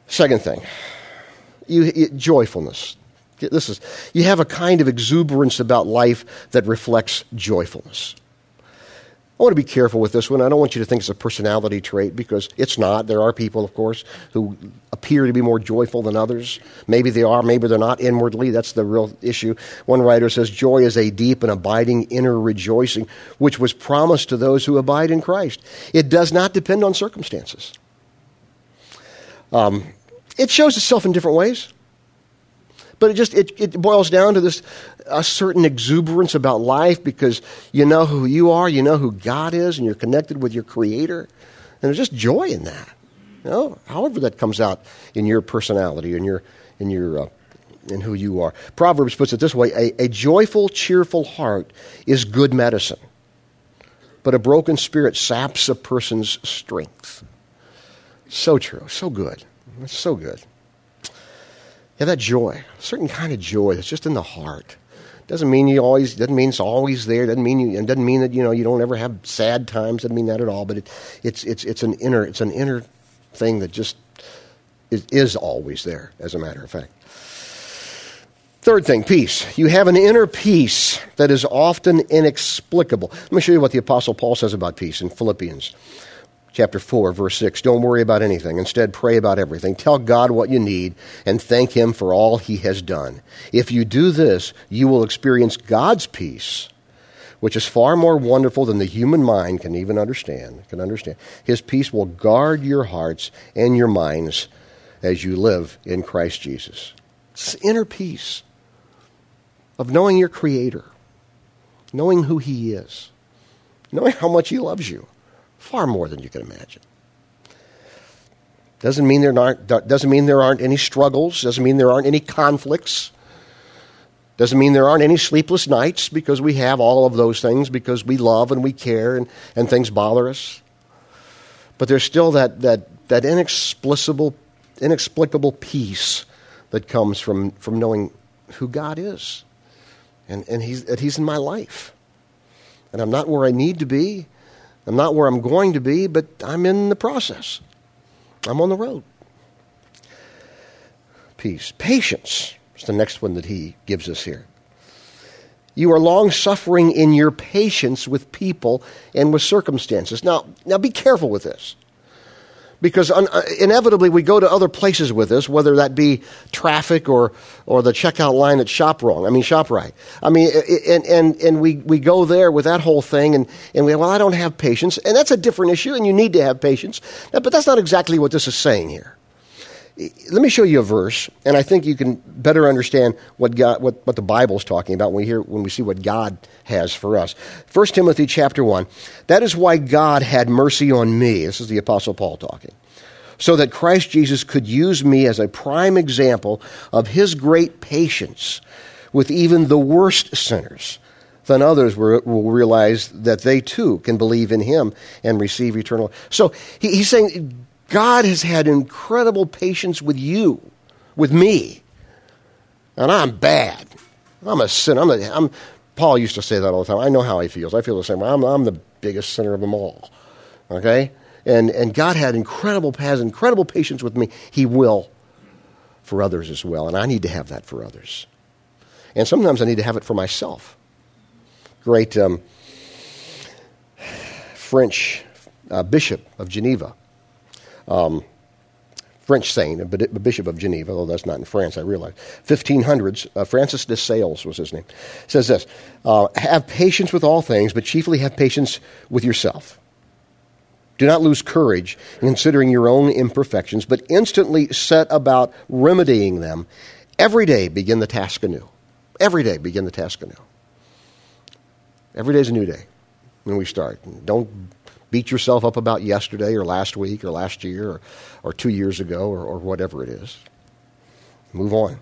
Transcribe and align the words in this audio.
Second 0.07 0.41
thing, 0.41 0.61
you, 1.67 2.09
joyfulness. 2.09 2.97
This 3.39 3.69
is 3.69 3.79
you 4.13 4.23
have 4.23 4.41
a 4.41 4.45
kind 4.45 4.81
of 4.81 4.89
exuberance 4.89 5.59
about 5.59 5.87
life 5.87 6.49
that 6.51 6.65
reflects 6.67 7.23
joyfulness. 7.33 8.15
I 9.41 9.43
want 9.43 9.53
to 9.53 9.55
be 9.55 9.63
careful 9.63 9.99
with 9.99 10.11
this 10.11 10.29
one. 10.29 10.39
I 10.39 10.49
don't 10.49 10.59
want 10.59 10.75
you 10.75 10.83
to 10.83 10.85
think 10.85 10.99
it's 10.99 11.09
a 11.09 11.15
personality 11.15 11.81
trait 11.81 12.15
because 12.15 12.47
it's 12.57 12.77
not. 12.77 13.07
There 13.07 13.23
are 13.23 13.33
people, 13.33 13.65
of 13.65 13.73
course, 13.73 14.03
who 14.33 14.55
appear 14.91 15.25
to 15.25 15.33
be 15.33 15.41
more 15.41 15.57
joyful 15.57 16.03
than 16.03 16.15
others. 16.15 16.59
Maybe 16.85 17.09
they 17.09 17.23
are, 17.23 17.41
maybe 17.41 17.67
they're 17.67 17.79
not 17.79 17.99
inwardly. 17.99 18.51
That's 18.51 18.73
the 18.73 18.85
real 18.85 19.17
issue. 19.19 19.55
One 19.87 20.03
writer 20.03 20.29
says, 20.29 20.51
Joy 20.51 20.83
is 20.83 20.95
a 20.95 21.09
deep 21.09 21.41
and 21.41 21.51
abiding 21.51 22.03
inner 22.11 22.39
rejoicing, 22.39 23.07
which 23.39 23.57
was 23.57 23.73
promised 23.73 24.29
to 24.29 24.37
those 24.37 24.63
who 24.63 24.77
abide 24.77 25.09
in 25.09 25.21
Christ. 25.21 25.59
It 25.91 26.07
does 26.07 26.31
not 26.31 26.53
depend 26.53 26.83
on 26.83 26.93
circumstances. 26.93 27.73
Um, 29.51 29.85
it 30.37 30.51
shows 30.51 30.77
itself 30.77 31.03
in 31.03 31.13
different 31.13 31.37
ways. 31.37 31.73
But 33.01 33.09
it 33.09 33.13
just 33.15 33.33
it, 33.33 33.59
it 33.59 33.81
boils 33.81 34.11
down 34.11 34.35
to 34.35 34.41
this 34.41 34.61
a 35.07 35.23
certain 35.23 35.65
exuberance 35.65 36.35
about 36.35 36.61
life 36.61 37.03
because 37.03 37.41
you 37.71 37.83
know 37.83 38.05
who 38.05 38.25
you 38.25 38.51
are, 38.51 38.69
you 38.69 38.83
know 38.83 38.99
who 38.99 39.11
God 39.11 39.55
is, 39.55 39.79
and 39.79 39.87
you're 39.87 39.95
connected 39.95 40.39
with 40.43 40.53
your 40.53 40.63
Creator. 40.63 41.21
And 41.21 41.29
there's 41.81 41.97
just 41.97 42.13
joy 42.13 42.43
in 42.43 42.63
that. 42.65 42.89
You 43.43 43.49
know, 43.49 43.79
however 43.87 44.19
that 44.19 44.37
comes 44.37 44.61
out 44.61 44.83
in 45.15 45.25
your 45.25 45.41
personality, 45.41 46.15
in 46.15 46.23
your 46.23 46.43
in 46.79 46.91
your 46.91 47.23
uh, 47.23 47.29
in 47.89 48.01
who 48.01 48.13
you 48.13 48.39
are. 48.41 48.53
Proverbs 48.75 49.15
puts 49.15 49.33
it 49.33 49.39
this 49.39 49.55
way: 49.55 49.71
a, 49.71 50.03
a 50.03 50.07
joyful, 50.07 50.69
cheerful 50.69 51.23
heart 51.23 51.73
is 52.05 52.23
good 52.23 52.53
medicine, 52.53 52.99
but 54.21 54.35
a 54.35 54.39
broken 54.39 54.77
spirit 54.77 55.17
saps 55.17 55.67
a 55.69 55.73
person's 55.73 56.37
strength. 56.47 57.25
So 58.29 58.59
true, 58.59 58.87
so 58.87 59.09
good, 59.09 59.43
so 59.87 60.13
good. 60.13 60.43
Yeah, 62.01 62.05
that 62.05 62.17
joy, 62.17 62.63
a 62.79 62.81
certain 62.81 63.07
kind 63.07 63.31
of 63.31 63.39
joy 63.39 63.75
that's 63.75 63.87
just 63.87 64.07
in 64.07 64.15
the 64.15 64.23
heart. 64.23 64.75
Doesn't 65.27 65.51
mean 65.51 65.67
you 65.67 65.81
always 65.81 66.15
doesn't 66.15 66.35
mean 66.35 66.49
it's 66.49 66.59
always 66.59 67.05
there. 67.05 67.27
Doesn't 67.27 67.43
mean 67.43 67.59
you 67.59 67.79
doesn't 67.85 68.03
mean 68.03 68.21
that 68.21 68.33
you 68.33 68.41
know 68.41 68.49
you 68.49 68.63
don't 68.63 68.81
ever 68.81 68.95
have 68.95 69.19
sad 69.21 69.67
times. 69.67 70.01
Doesn't 70.01 70.15
mean 70.15 70.25
that 70.25 70.41
at 70.41 70.47
all. 70.47 70.65
But 70.65 70.77
it, 70.79 70.91
it's 71.21 71.43
it's 71.43 71.63
it's 71.63 71.83
an 71.83 71.93
inner 71.93 72.25
it's 72.25 72.41
an 72.41 72.49
inner 72.49 72.83
thing 73.33 73.59
that 73.59 73.69
just 73.69 73.97
is, 74.89 75.05
is 75.11 75.35
always 75.35 75.83
there. 75.83 76.11
As 76.19 76.33
a 76.33 76.39
matter 76.39 76.63
of 76.63 76.71
fact. 76.71 76.91
Third 78.63 78.83
thing, 78.83 79.03
peace. 79.03 79.55
You 79.55 79.67
have 79.67 79.87
an 79.87 79.95
inner 79.95 80.25
peace 80.25 80.99
that 81.17 81.29
is 81.29 81.45
often 81.45 81.99
inexplicable. 82.09 83.09
Let 83.11 83.31
me 83.31 83.41
show 83.41 83.51
you 83.51 83.61
what 83.61 83.73
the 83.73 83.77
Apostle 83.77 84.15
Paul 84.15 84.33
says 84.33 84.55
about 84.55 84.75
peace 84.75 85.01
in 85.01 85.11
Philippians 85.11 85.75
chapter 86.53 86.79
4, 86.79 87.13
verse 87.13 87.37
6. 87.37 87.61
Don't 87.61 87.81
worry 87.81 88.01
about 88.01 88.21
anything. 88.21 88.57
Instead, 88.57 88.93
pray 88.93 89.17
about 89.17 89.39
everything. 89.39 89.75
Tell 89.75 89.97
God 89.97 90.31
what 90.31 90.49
you 90.49 90.59
need 90.59 90.95
and 91.25 91.41
thank 91.41 91.71
Him 91.71 91.93
for 91.93 92.13
all 92.13 92.37
He 92.37 92.57
has 92.57 92.81
done. 92.81 93.21
If 93.51 93.71
you 93.71 93.85
do 93.85 94.11
this, 94.11 94.53
you 94.69 94.87
will 94.87 95.03
experience 95.03 95.57
God's 95.57 96.07
peace, 96.07 96.69
which 97.39 97.55
is 97.55 97.65
far 97.65 97.95
more 97.95 98.17
wonderful 98.17 98.65
than 98.65 98.77
the 98.77 98.85
human 98.85 99.23
mind 99.23 99.61
can 99.61 99.75
even 99.75 99.97
understand. 99.97 100.67
Can 100.67 100.81
understand. 100.81 101.17
His 101.43 101.61
peace 101.61 101.93
will 101.93 102.05
guard 102.05 102.63
your 102.63 102.85
hearts 102.85 103.31
and 103.55 103.77
your 103.77 103.87
minds 103.87 104.47
as 105.01 105.23
you 105.23 105.35
live 105.35 105.77
in 105.85 106.03
Christ 106.03 106.41
Jesus. 106.41 106.93
It's 107.33 107.55
inner 107.55 107.85
peace 107.85 108.43
of 109.79 109.91
knowing 109.91 110.17
your 110.17 110.29
Creator, 110.29 110.85
knowing 111.91 112.23
who 112.23 112.37
He 112.37 112.73
is, 112.73 113.09
knowing 113.91 114.11
how 114.11 114.27
much 114.27 114.49
He 114.49 114.59
loves 114.59 114.89
you 114.89 115.07
far 115.61 115.87
more 115.87 116.07
than 116.07 116.21
you 116.21 116.29
can 116.29 116.41
imagine. 116.41 116.81
Doesn't 118.79 119.05
mean 119.05 119.21
there 119.21 119.37
aren't, 119.37 119.67
doesn't 119.67 120.09
mean 120.09 120.25
there 120.25 120.41
aren't 120.41 120.61
any 120.61 120.77
struggles, 120.77 121.41
doesn't 121.41 121.63
mean 121.63 121.77
there 121.77 121.91
aren't 121.91 122.07
any 122.07 122.19
conflicts. 122.19 123.11
Doesn't 124.37 124.57
mean 124.57 124.73
there 124.73 124.89
aren't 124.89 125.03
any 125.03 125.17
sleepless 125.17 125.67
nights 125.67 126.09
because 126.09 126.41
we 126.41 126.55
have 126.55 126.79
all 126.79 127.05
of 127.05 127.13
those 127.13 127.41
things 127.41 127.69
because 127.69 128.03
we 128.03 128.17
love 128.17 128.51
and 128.51 128.63
we 128.63 128.73
care 128.73 129.15
and, 129.15 129.27
and 129.55 129.69
things 129.69 129.91
bother 129.91 130.27
us. 130.29 130.63
But 131.77 131.87
there's 131.87 132.03
still 132.03 132.31
that, 132.31 132.61
that, 132.61 133.07
that 133.09 133.23
inexplicable, 133.23 134.33
inexplicable 134.79 135.51
peace 135.51 136.25
that 136.71 136.87
comes 136.87 137.19
from, 137.19 137.51
from 137.51 137.77
knowing 137.77 138.11
who 138.53 138.67
God 138.67 138.97
is 138.97 139.43
and, 140.27 140.47
and 140.47 140.63
he's, 140.63 140.85
that 140.85 140.99
He's 140.99 141.17
in 141.17 141.25
my 141.25 141.37
life. 141.37 141.93
And 142.93 143.01
I'm 143.01 143.11
not 143.11 143.27
where 143.27 143.45
I 143.45 143.51
need 143.51 143.79
to 143.79 143.85
be, 143.85 144.27
I'm 144.87 144.95
not 144.95 145.15
where 145.15 145.27
I'm 145.27 145.41
going 145.41 145.73
to 145.73 145.81
be, 145.81 146.07
but 146.07 146.25
I'm 146.43 146.65
in 146.65 146.89
the 146.89 146.95
process. 146.95 147.61
I'm 148.47 148.59
on 148.61 148.69
the 148.69 148.75
road. 148.75 149.03
Peace. 151.37 151.71
Patience 151.77 152.55
is 152.75 152.83
the 152.83 152.93
next 152.93 153.21
one 153.21 153.35
that 153.35 153.45
he 153.45 153.75
gives 153.85 154.09
us 154.09 154.23
here. 154.23 154.45
You 155.75 155.91
are 155.91 155.99
long 155.99 156.31
suffering 156.31 156.91
in 156.91 157.13
your 157.13 157.31
patience 157.31 158.07
with 158.07 158.31
people 158.31 158.83
and 159.15 159.31
with 159.31 159.41
circumstances. 159.41 160.23
Now, 160.23 160.45
now 160.65 160.77
be 160.77 160.89
careful 160.89 161.29
with 161.29 161.43
this 161.43 161.75
because 162.81 163.11
un- 163.11 163.27
uh, 163.31 163.41
inevitably 163.59 164.09
we 164.09 164.23
go 164.23 164.39
to 164.39 164.49
other 164.49 164.67
places 164.67 165.13
with 165.13 165.29
this, 165.29 165.47
whether 165.47 165.75
that 165.77 165.95
be 165.95 166.21
traffic 166.51 167.07
or, 167.07 167.31
or 167.65 167.81
the 167.81 167.91
checkout 167.91 168.33
line 168.33 168.59
at 168.59 168.67
Shop 168.67 169.03
Wrong. 169.03 169.25
I 169.25 169.29
mean, 169.29 169.43
ShopRite. 169.43 169.93
I 170.23 170.29
mean, 170.29 170.51
and, 170.87 171.05
and, 171.05 171.35
and 171.41 171.61
we, 171.61 171.77
we 171.77 171.99
go 171.99 172.25
there 172.25 172.51
with 172.51 172.65
that 172.65 172.81
whole 172.81 173.01
thing 173.01 173.35
and, 173.35 173.47
and 173.75 173.85
we, 173.85 173.95
well, 173.95 174.09
I 174.09 174.17
don't 174.17 174.33
have 174.33 174.57
patience. 174.57 174.97
And 174.99 175.15
that's 175.15 175.31
a 175.31 175.37
different 175.37 175.71
issue 175.71 175.93
and 175.93 176.05
you 176.05 176.13
need 176.13 176.33
to 176.33 176.43
have 176.43 176.59
patience. 176.59 177.01
But 177.31 177.51
that's 177.51 177.67
not 177.67 177.77
exactly 177.77 178.19
what 178.19 178.31
this 178.31 178.47
is 178.47 178.55
saying 178.55 178.89
here 178.89 179.17
let 179.97 180.41
me 180.41 180.49
show 180.49 180.63
you 180.63 180.79
a 180.79 180.83
verse, 180.83 181.29
and 181.45 181.57
I 181.57 181.63
think 181.63 181.85
you 181.85 181.95
can 181.95 182.15
better 182.25 182.67
understand 182.67 183.15
what 183.37 183.55
God, 183.55 183.81
what, 183.81 184.05
what 184.07 184.15
the 184.15 184.21
Bible 184.21 184.57
is 184.57 184.63
talking 184.63 184.95
about 184.95 185.11
when 185.11 185.23
we 185.23 185.25
hear 185.25 185.41
when 185.41 185.63
we 185.63 185.69
see 185.69 185.81
what 185.81 186.01
God 186.01 186.37
has 186.63 186.95
for 186.95 187.17
us. 187.17 187.33
1 187.73 187.85
Timothy 187.87 188.25
chapter 188.25 188.63
one. 188.63 188.87
That 189.27 189.43
is 189.43 189.55
why 189.55 189.77
God 189.77 190.23
had 190.23 190.49
mercy 190.49 190.91
on 190.91 191.19
me. 191.19 191.45
This 191.45 191.59
is 191.59 191.67
the 191.67 191.77
Apostle 191.77 192.13
Paul 192.13 192.37
talking. 192.37 192.71
So 193.37 193.55
that 193.57 193.71
Christ 193.71 194.11
Jesus 194.11 194.43
could 194.43 194.67
use 194.67 195.03
me 195.03 195.25
as 195.25 195.39
a 195.39 195.47
prime 195.47 195.97
example 195.97 196.61
of 196.93 197.07
his 197.07 197.35
great 197.35 197.81
patience 197.81 198.61
with 199.13 199.29
even 199.31 199.67
the 199.67 199.79
worst 199.79 200.35
sinners. 200.35 200.99
Then 201.45 201.61
others 201.61 201.97
will 201.97 202.51
realize 202.51 203.09
that 203.09 203.41
they 203.41 203.61
too 203.61 203.97
can 203.99 204.17
believe 204.17 204.51
in 204.51 204.61
him 204.61 204.93
and 205.23 205.41
receive 205.41 205.75
eternal. 205.75 206.11
So 206.29 206.53
he's 206.79 207.09
saying 207.09 207.65
God 207.91 208.23
has 208.23 208.41
had 208.41 208.67
incredible 208.67 209.45
patience 209.45 210.01
with 210.01 210.17
you, 210.17 210.61
with 211.15 211.31
me. 211.31 211.83
And 212.95 213.11
I'm 213.11 213.37
bad. 213.37 213.85
I'm 214.45 214.61
a 214.61 214.67
sinner. 214.67 215.01
I'm, 215.01 215.11
a, 215.11 215.21
I'm 215.29 215.51
Paul 215.95 216.17
used 216.17 216.35
to 216.35 216.41
say 216.41 216.57
that 216.57 216.69
all 216.69 216.83
the 216.83 216.93
time. 216.93 216.99
I 216.99 217.09
know 217.09 217.21
how 217.21 217.41
he 217.41 217.49
feels. 217.49 217.73
I 217.73 217.81
feel 217.81 217.97
the 217.97 218.03
same 218.03 218.19
way. 218.19 218.29
I'm, 218.29 218.43
I'm 218.43 218.63
the 218.63 218.71
biggest 218.71 219.33
sinner 219.33 219.53
of 219.53 219.61
them 219.61 219.73
all. 219.73 220.09
Okay? 220.71 221.11
And, 221.45 221.69
and 221.69 221.93
God 221.93 222.15
had 222.15 222.33
incredible, 222.33 222.93
has 222.97 223.19
incredible 223.19 223.65
patience 223.65 224.01
with 224.01 224.15
me. 224.15 224.29
He 224.51 224.65
will 224.65 225.11
for 226.01 226.23
others 226.23 226.49
as 226.49 226.63
well. 226.63 226.87
And 226.87 226.97
I 226.97 227.05
need 227.05 227.23
to 227.23 227.29
have 227.29 227.49
that 227.49 227.65
for 227.65 227.83
others. 227.83 228.25
And 229.15 229.27
sometimes 229.27 229.61
I 229.61 229.65
need 229.65 229.77
to 229.77 229.83
have 229.83 229.97
it 229.97 230.03
for 230.05 230.13
myself. 230.13 230.77
Great 231.83 232.15
um, 232.17 232.41
French 234.55 235.25
uh, 235.69 235.83
bishop 235.83 236.25
of 236.39 236.47
Geneva 236.47 236.93
um, 237.91 238.23
French 239.19 239.53
saint, 239.53 239.81
a 239.81 239.85
bishop 239.85 240.47
of 240.47 240.57
Geneva, 240.57 240.91
although 240.91 241.11
that's 241.11 241.25
not 241.25 241.37
in 241.37 241.45
France, 241.45 241.77
I 241.77 241.81
realize. 241.81 242.13
1500s, 242.47 243.27
uh, 243.35 243.45
Francis 243.45 243.85
de 243.85 243.95
Sales 243.95 244.45
was 244.45 244.57
his 244.57 244.73
name, 244.73 244.83
says 245.27 245.47
this 245.47 245.67
uh, 246.05 246.27
Have 246.35 246.67
patience 246.67 247.13
with 247.13 247.23
all 247.23 247.41
things, 247.41 247.71
but 247.71 247.83
chiefly 247.83 248.17
have 248.19 248.35
patience 248.35 248.79
with 249.09 249.23
yourself. 249.23 249.79
Do 250.97 251.05
not 251.05 251.21
lose 251.21 251.41
courage 251.41 251.97
in 252.21 252.27
considering 252.27 252.69
your 252.69 252.87
own 252.89 253.09
imperfections, 253.09 253.85
but 253.85 254.03
instantly 254.09 254.71
set 254.73 255.07
about 255.09 255.53
remedying 255.69 256.41
them. 256.41 256.67
Every 257.17 257.45
day 257.45 257.69
begin 257.69 257.99
the 257.99 258.07
task 258.07 258.43
anew. 258.43 258.67
Every 259.19 259.43
day 259.43 259.57
begin 259.57 259.85
the 259.85 259.91
task 259.91 260.21
anew. 260.21 260.35
Every 262.15 262.33
day 262.33 262.39
is 262.39 262.49
a 262.49 262.53
new 262.53 262.65
day 262.65 262.85
when 263.45 263.57
we 263.57 263.65
start. 263.65 263.99
Don't 264.25 264.49
beat 265.11 265.29
yourself 265.29 265.63
up 265.63 265.77
about 265.77 266.01
yesterday 266.01 266.55
or 266.55 266.65
last 266.65 266.97
week 266.97 267.23
or 267.23 267.29
last 267.29 267.63
year 267.63 267.89
or, 267.89 268.01
or 268.43 268.53
two 268.53 268.69
years 268.69 268.99
ago 268.99 269.29
or, 269.29 269.43
or 269.45 269.59
whatever 269.59 270.01
it 270.03 270.09
is. 270.09 270.37
Move 271.53 271.73
on. 271.73 271.99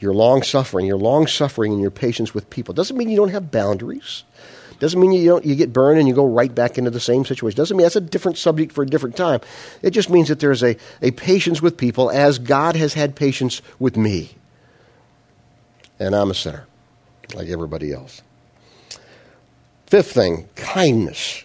Your 0.00 0.14
long 0.14 0.42
suffering, 0.42 0.86
your 0.86 0.96
long 0.96 1.26
suffering 1.26 1.72
and 1.72 1.82
your 1.82 1.90
patience 1.90 2.32
with 2.32 2.48
people 2.50 2.72
doesn't 2.72 2.96
mean 2.96 3.10
you 3.10 3.16
don't 3.16 3.30
have 3.30 3.50
boundaries. 3.50 4.24
Doesn't 4.78 5.00
mean 5.00 5.12
you 5.12 5.28
don't 5.28 5.44
you 5.44 5.56
get 5.56 5.72
burned 5.72 5.98
and 5.98 6.08
you 6.08 6.14
go 6.14 6.26
right 6.26 6.54
back 6.54 6.78
into 6.78 6.90
the 6.90 7.00
same 7.00 7.24
situation. 7.24 7.56
Doesn't 7.56 7.76
mean 7.76 7.84
that's 7.84 7.96
a 7.96 8.00
different 8.00 8.38
subject 8.38 8.72
for 8.72 8.82
a 8.82 8.86
different 8.86 9.16
time. 9.16 9.40
It 9.82 9.90
just 9.90 10.08
means 10.08 10.28
that 10.28 10.38
there's 10.38 10.62
a, 10.62 10.76
a 11.02 11.10
patience 11.10 11.60
with 11.60 11.76
people 11.76 12.10
as 12.10 12.38
God 12.38 12.76
has 12.76 12.94
had 12.94 13.16
patience 13.16 13.60
with 13.80 13.96
me. 13.96 14.30
And 15.98 16.14
I'm 16.14 16.30
a 16.30 16.34
sinner, 16.34 16.68
like 17.34 17.48
everybody 17.48 17.92
else. 17.92 18.22
Fifth 19.86 20.12
thing, 20.12 20.48
kindness 20.54 21.44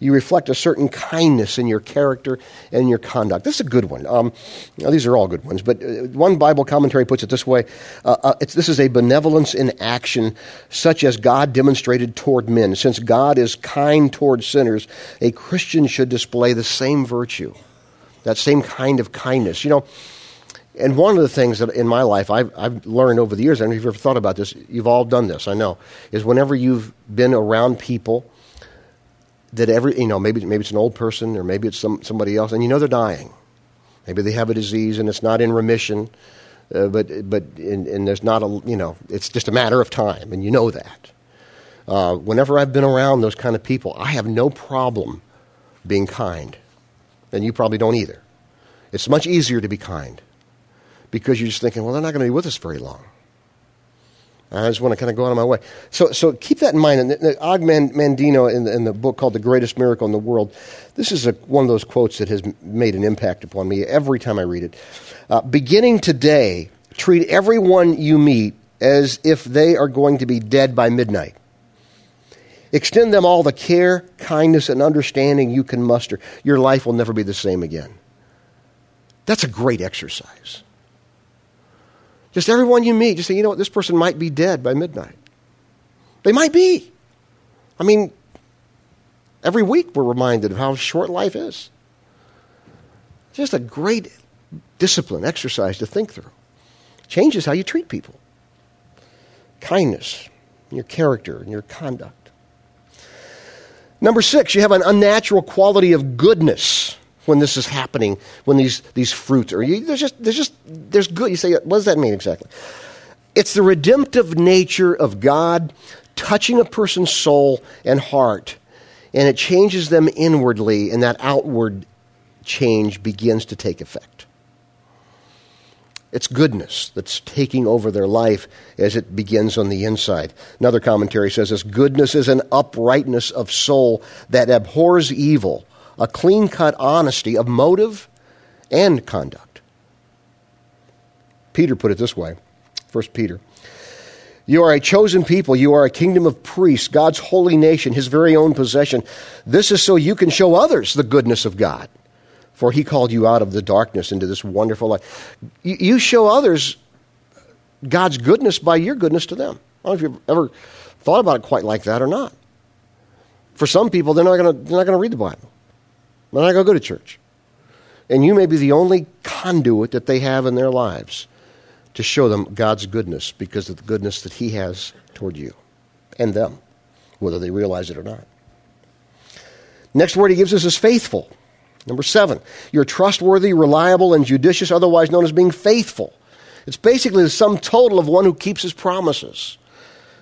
you 0.00 0.12
reflect 0.12 0.48
a 0.48 0.54
certain 0.54 0.88
kindness 0.88 1.58
in 1.58 1.66
your 1.66 1.78
character 1.78 2.38
and 2.72 2.88
your 2.88 2.98
conduct. 2.98 3.44
This 3.44 3.56
is 3.56 3.60
a 3.60 3.70
good 3.70 3.84
one. 3.84 4.06
Um, 4.06 4.32
these 4.76 5.06
are 5.06 5.16
all 5.16 5.28
good 5.28 5.44
ones, 5.44 5.62
but 5.62 5.82
uh, 5.82 6.08
one 6.08 6.36
Bible 6.36 6.64
commentary 6.64 7.04
puts 7.04 7.22
it 7.22 7.30
this 7.30 7.46
way 7.46 7.66
uh, 8.04 8.16
uh, 8.22 8.34
This 8.40 8.68
is 8.68 8.80
a 8.80 8.88
benevolence 8.88 9.54
in 9.54 9.80
action, 9.80 10.34
such 10.70 11.04
as 11.04 11.16
God 11.18 11.52
demonstrated 11.52 12.16
toward 12.16 12.48
men. 12.48 12.74
Since 12.74 12.98
God 12.98 13.38
is 13.38 13.54
kind 13.56 14.12
toward 14.12 14.42
sinners, 14.42 14.88
a 15.20 15.30
Christian 15.30 15.86
should 15.86 16.08
display 16.08 16.54
the 16.54 16.64
same 16.64 17.04
virtue, 17.04 17.54
that 18.24 18.38
same 18.38 18.62
kind 18.62 19.00
of 19.00 19.12
kindness. 19.12 19.64
You 19.64 19.70
know, 19.70 19.84
and 20.78 20.96
one 20.96 21.16
of 21.16 21.22
the 21.22 21.28
things 21.28 21.58
that 21.58 21.70
in 21.70 21.86
my 21.86 22.02
life 22.02 22.30
I've, 22.30 22.50
I've 22.56 22.86
learned 22.86 23.18
over 23.18 23.36
the 23.36 23.42
years, 23.42 23.60
I 23.60 23.64
don't 23.64 23.70
know 23.70 23.76
if 23.76 23.82
you've 23.82 23.94
ever 23.94 23.98
thought 23.98 24.16
about 24.16 24.36
this, 24.36 24.54
you've 24.68 24.86
all 24.86 25.04
done 25.04 25.26
this, 25.26 25.46
I 25.46 25.54
know, 25.54 25.76
is 26.10 26.24
whenever 26.24 26.54
you've 26.54 26.92
been 27.14 27.34
around 27.34 27.78
people 27.78 28.24
that 29.52 29.68
every 29.68 29.98
you 29.98 30.06
know 30.06 30.18
maybe 30.18 30.44
maybe 30.44 30.60
it's 30.60 30.70
an 30.70 30.76
old 30.76 30.94
person 30.94 31.36
or 31.36 31.44
maybe 31.44 31.68
it's 31.68 31.78
some, 31.78 32.02
somebody 32.02 32.36
else 32.36 32.52
and 32.52 32.62
you 32.62 32.68
know 32.68 32.78
they're 32.78 32.88
dying. 32.88 33.32
Maybe 34.06 34.22
they 34.22 34.32
have 34.32 34.50
a 34.50 34.54
disease 34.54 34.98
and 34.98 35.08
it's 35.08 35.22
not 35.22 35.40
in 35.40 35.52
remission 35.52 36.10
uh, 36.74 36.86
but 36.88 37.28
but 37.28 37.42
in, 37.56 37.86
and 37.88 38.06
there's 38.06 38.22
not 38.22 38.42
a 38.42 38.62
you 38.64 38.76
know 38.76 38.96
it's 39.08 39.28
just 39.28 39.48
a 39.48 39.52
matter 39.52 39.80
of 39.80 39.90
time 39.90 40.32
and 40.32 40.44
you 40.44 40.50
know 40.50 40.70
that. 40.70 41.10
Uh, 41.88 42.14
whenever 42.14 42.58
I've 42.58 42.72
been 42.72 42.84
around 42.84 43.20
those 43.20 43.34
kind 43.34 43.56
of 43.56 43.62
people 43.62 43.96
I 43.98 44.12
have 44.12 44.26
no 44.26 44.50
problem 44.50 45.22
being 45.86 46.06
kind 46.06 46.56
and 47.32 47.44
you 47.44 47.52
probably 47.52 47.78
don't 47.78 47.94
either. 47.94 48.22
It's 48.92 49.08
much 49.08 49.26
easier 49.26 49.60
to 49.60 49.68
be 49.68 49.76
kind 49.76 50.20
because 51.10 51.40
you're 51.40 51.48
just 51.48 51.60
thinking 51.60 51.82
well 51.82 51.92
they're 51.92 52.02
not 52.02 52.12
going 52.12 52.20
to 52.20 52.26
be 52.26 52.30
with 52.30 52.46
us 52.46 52.56
very 52.56 52.78
long 52.78 53.04
I 54.52 54.68
just 54.68 54.80
want 54.80 54.92
to 54.92 54.96
kind 54.96 55.10
of 55.10 55.16
go 55.16 55.26
out 55.26 55.30
of 55.30 55.36
my 55.36 55.44
way. 55.44 55.58
So, 55.90 56.10
so 56.10 56.32
keep 56.32 56.58
that 56.58 56.74
in 56.74 56.80
mind. 56.80 57.00
And 57.00 57.36
Og 57.40 57.60
Mandino, 57.60 58.52
in 58.52 58.64
the, 58.64 58.74
in 58.74 58.84
the 58.84 58.92
book 58.92 59.16
called 59.16 59.32
The 59.32 59.38
Greatest 59.38 59.78
Miracle 59.78 60.06
in 60.06 60.12
the 60.12 60.18
World, 60.18 60.54
this 60.96 61.12
is 61.12 61.26
a, 61.26 61.32
one 61.32 61.64
of 61.64 61.68
those 61.68 61.84
quotes 61.84 62.18
that 62.18 62.28
has 62.28 62.42
made 62.60 62.96
an 62.96 63.04
impact 63.04 63.44
upon 63.44 63.68
me 63.68 63.84
every 63.84 64.18
time 64.18 64.40
I 64.40 64.42
read 64.42 64.64
it. 64.64 64.76
Uh, 65.28 65.40
beginning 65.40 66.00
today, 66.00 66.68
treat 66.96 67.28
everyone 67.28 68.00
you 68.00 68.18
meet 68.18 68.54
as 68.80 69.20
if 69.22 69.44
they 69.44 69.76
are 69.76 69.88
going 69.88 70.18
to 70.18 70.26
be 70.26 70.40
dead 70.40 70.74
by 70.74 70.90
midnight. 70.90 71.36
Extend 72.72 73.12
them 73.14 73.24
all 73.24 73.42
the 73.42 73.52
care, 73.52 74.04
kindness, 74.18 74.68
and 74.68 74.82
understanding 74.82 75.50
you 75.50 75.62
can 75.62 75.82
muster. 75.82 76.18
Your 76.42 76.58
life 76.58 76.86
will 76.86 76.92
never 76.92 77.12
be 77.12 77.22
the 77.22 77.34
same 77.34 77.62
again. 77.62 77.92
That's 79.26 79.44
a 79.44 79.48
great 79.48 79.80
exercise. 79.80 80.62
Just 82.32 82.48
everyone 82.48 82.84
you 82.84 82.94
meet, 82.94 83.16
just 83.16 83.28
say, 83.28 83.34
you 83.34 83.42
know 83.42 83.48
what, 83.48 83.58
this 83.58 83.68
person 83.68 83.96
might 83.96 84.18
be 84.18 84.30
dead 84.30 84.62
by 84.62 84.74
midnight. 84.74 85.16
They 86.22 86.32
might 86.32 86.52
be. 86.52 86.90
I 87.78 87.84
mean, 87.84 88.12
every 89.42 89.62
week 89.62 89.94
we're 89.94 90.04
reminded 90.04 90.52
of 90.52 90.58
how 90.58 90.74
short 90.74 91.10
life 91.10 91.34
is. 91.34 91.70
Just 93.32 93.54
a 93.54 93.58
great 93.58 94.16
discipline, 94.78 95.24
exercise 95.24 95.78
to 95.78 95.86
think 95.86 96.12
through. 96.12 96.30
Changes 97.08 97.44
how 97.44 97.52
you 97.52 97.64
treat 97.64 97.88
people. 97.88 98.14
Kindness, 99.60 100.28
your 100.70 100.84
character, 100.84 101.38
and 101.38 101.50
your 101.50 101.62
conduct. 101.62 102.30
Number 104.00 104.22
six, 104.22 104.54
you 104.54 104.60
have 104.60 104.72
an 104.72 104.82
unnatural 104.84 105.42
quality 105.42 105.92
of 105.92 106.16
goodness 106.16 106.96
when 107.26 107.38
this 107.38 107.56
is 107.56 107.66
happening, 107.66 108.18
when 108.44 108.56
these, 108.56 108.80
these 108.94 109.12
fruits 109.12 109.52
are. 109.52 109.64
There's 109.64 110.00
just, 110.00 110.22
there's 110.22 110.36
just, 110.36 110.54
there's 110.66 111.08
good. 111.08 111.30
You 111.30 111.36
say, 111.36 111.52
what 111.52 111.68
does 111.68 111.84
that 111.84 111.98
mean 111.98 112.14
exactly? 112.14 112.50
It's 113.34 113.54
the 113.54 113.62
redemptive 113.62 114.38
nature 114.38 114.94
of 114.94 115.20
God 115.20 115.72
touching 116.16 116.60
a 116.60 116.64
person's 116.64 117.10
soul 117.10 117.62
and 117.84 118.00
heart, 118.00 118.56
and 119.14 119.28
it 119.28 119.36
changes 119.36 119.88
them 119.88 120.08
inwardly, 120.16 120.90
and 120.90 121.02
that 121.02 121.16
outward 121.20 121.86
change 122.44 123.02
begins 123.02 123.44
to 123.46 123.56
take 123.56 123.80
effect. 123.80 124.26
It's 126.12 126.26
goodness 126.26 126.90
that's 126.94 127.20
taking 127.20 127.68
over 127.68 127.92
their 127.92 128.08
life 128.08 128.48
as 128.76 128.96
it 128.96 129.14
begins 129.14 129.56
on 129.56 129.68
the 129.68 129.84
inside. 129.84 130.34
Another 130.58 130.80
commentary 130.80 131.30
says 131.30 131.50
this 131.50 131.62
goodness 131.62 132.16
is 132.16 132.28
an 132.28 132.42
uprightness 132.50 133.30
of 133.30 133.52
soul 133.52 134.02
that 134.28 134.50
abhors 134.50 135.12
evil 135.12 135.64
a 136.00 136.08
clean 136.08 136.48
cut 136.48 136.74
honesty 136.78 137.36
of 137.36 137.46
motive 137.46 138.08
and 138.70 139.06
conduct. 139.06 139.60
Peter 141.52 141.76
put 141.76 141.92
it 141.92 141.98
this 141.98 142.16
way 142.16 142.36
1 142.92 143.04
Peter. 143.12 143.38
You 144.46 144.64
are 144.64 144.72
a 144.72 144.80
chosen 144.80 145.22
people. 145.22 145.54
You 145.54 145.74
are 145.74 145.84
a 145.84 145.90
kingdom 145.90 146.26
of 146.26 146.42
priests, 146.42 146.88
God's 146.88 147.18
holy 147.18 147.56
nation, 147.56 147.92
his 147.92 148.08
very 148.08 148.34
own 148.34 148.54
possession. 148.54 149.04
This 149.46 149.70
is 149.70 149.80
so 149.80 149.94
you 149.94 150.16
can 150.16 150.30
show 150.30 150.56
others 150.56 150.94
the 150.94 151.04
goodness 151.04 151.44
of 151.44 151.56
God. 151.56 151.88
For 152.54 152.72
he 152.72 152.82
called 152.82 153.12
you 153.12 153.28
out 153.28 153.42
of 153.42 153.52
the 153.52 153.62
darkness 153.62 154.10
into 154.10 154.26
this 154.26 154.42
wonderful 154.42 154.88
light. 154.88 155.02
You 155.62 156.00
show 156.00 156.26
others 156.26 156.76
God's 157.88 158.18
goodness 158.18 158.58
by 158.58 158.76
your 158.76 158.96
goodness 158.96 159.26
to 159.26 159.36
them. 159.36 159.60
I 159.84 159.88
don't 159.88 159.92
know 159.92 159.92
if 159.92 160.02
you've 160.02 160.20
ever 160.28 160.50
thought 161.00 161.20
about 161.20 161.36
it 161.36 161.42
quite 161.42 161.64
like 161.64 161.84
that 161.84 162.02
or 162.02 162.08
not. 162.08 162.32
For 163.54 163.66
some 163.66 163.88
people, 163.88 164.14
they're 164.14 164.24
not 164.24 164.36
going 164.36 164.66
to 164.66 164.96
read 164.96 165.12
the 165.12 165.16
Bible. 165.16 165.50
They're 166.32 166.42
not 166.42 166.52
going 166.52 166.64
to 166.64 166.68
go 166.68 166.74
to 166.74 166.80
church. 166.80 167.18
And 168.08 168.24
you 168.24 168.34
may 168.34 168.46
be 168.46 168.56
the 168.56 168.72
only 168.72 169.06
conduit 169.22 169.92
that 169.92 170.06
they 170.06 170.20
have 170.20 170.46
in 170.46 170.54
their 170.54 170.70
lives 170.70 171.28
to 171.94 172.02
show 172.02 172.28
them 172.28 172.54
God's 172.54 172.86
goodness 172.86 173.32
because 173.32 173.68
of 173.68 173.76
the 173.76 173.82
goodness 173.82 174.22
that 174.22 174.32
He 174.32 174.50
has 174.50 174.92
toward 175.14 175.36
you 175.36 175.54
and 176.18 176.34
them, 176.34 176.58
whether 177.18 177.38
they 177.38 177.50
realize 177.50 177.90
it 177.90 177.96
or 177.96 178.02
not. 178.02 178.26
Next 179.94 180.16
word 180.16 180.30
He 180.30 180.36
gives 180.36 180.54
us 180.54 180.64
is 180.64 180.76
faithful. 180.76 181.30
Number 181.86 182.02
seven, 182.02 182.40
you're 182.72 182.84
trustworthy, 182.84 183.52
reliable, 183.52 184.12
and 184.14 184.24
judicious, 184.24 184.70
otherwise 184.70 185.10
known 185.10 185.24
as 185.24 185.32
being 185.32 185.50
faithful. 185.50 186.12
It's 186.66 186.76
basically 186.76 187.22
the 187.22 187.30
sum 187.30 187.58
total 187.58 187.98
of 187.98 188.06
one 188.06 188.24
who 188.24 188.34
keeps 188.34 188.62
his 188.62 188.72
promises 188.72 189.56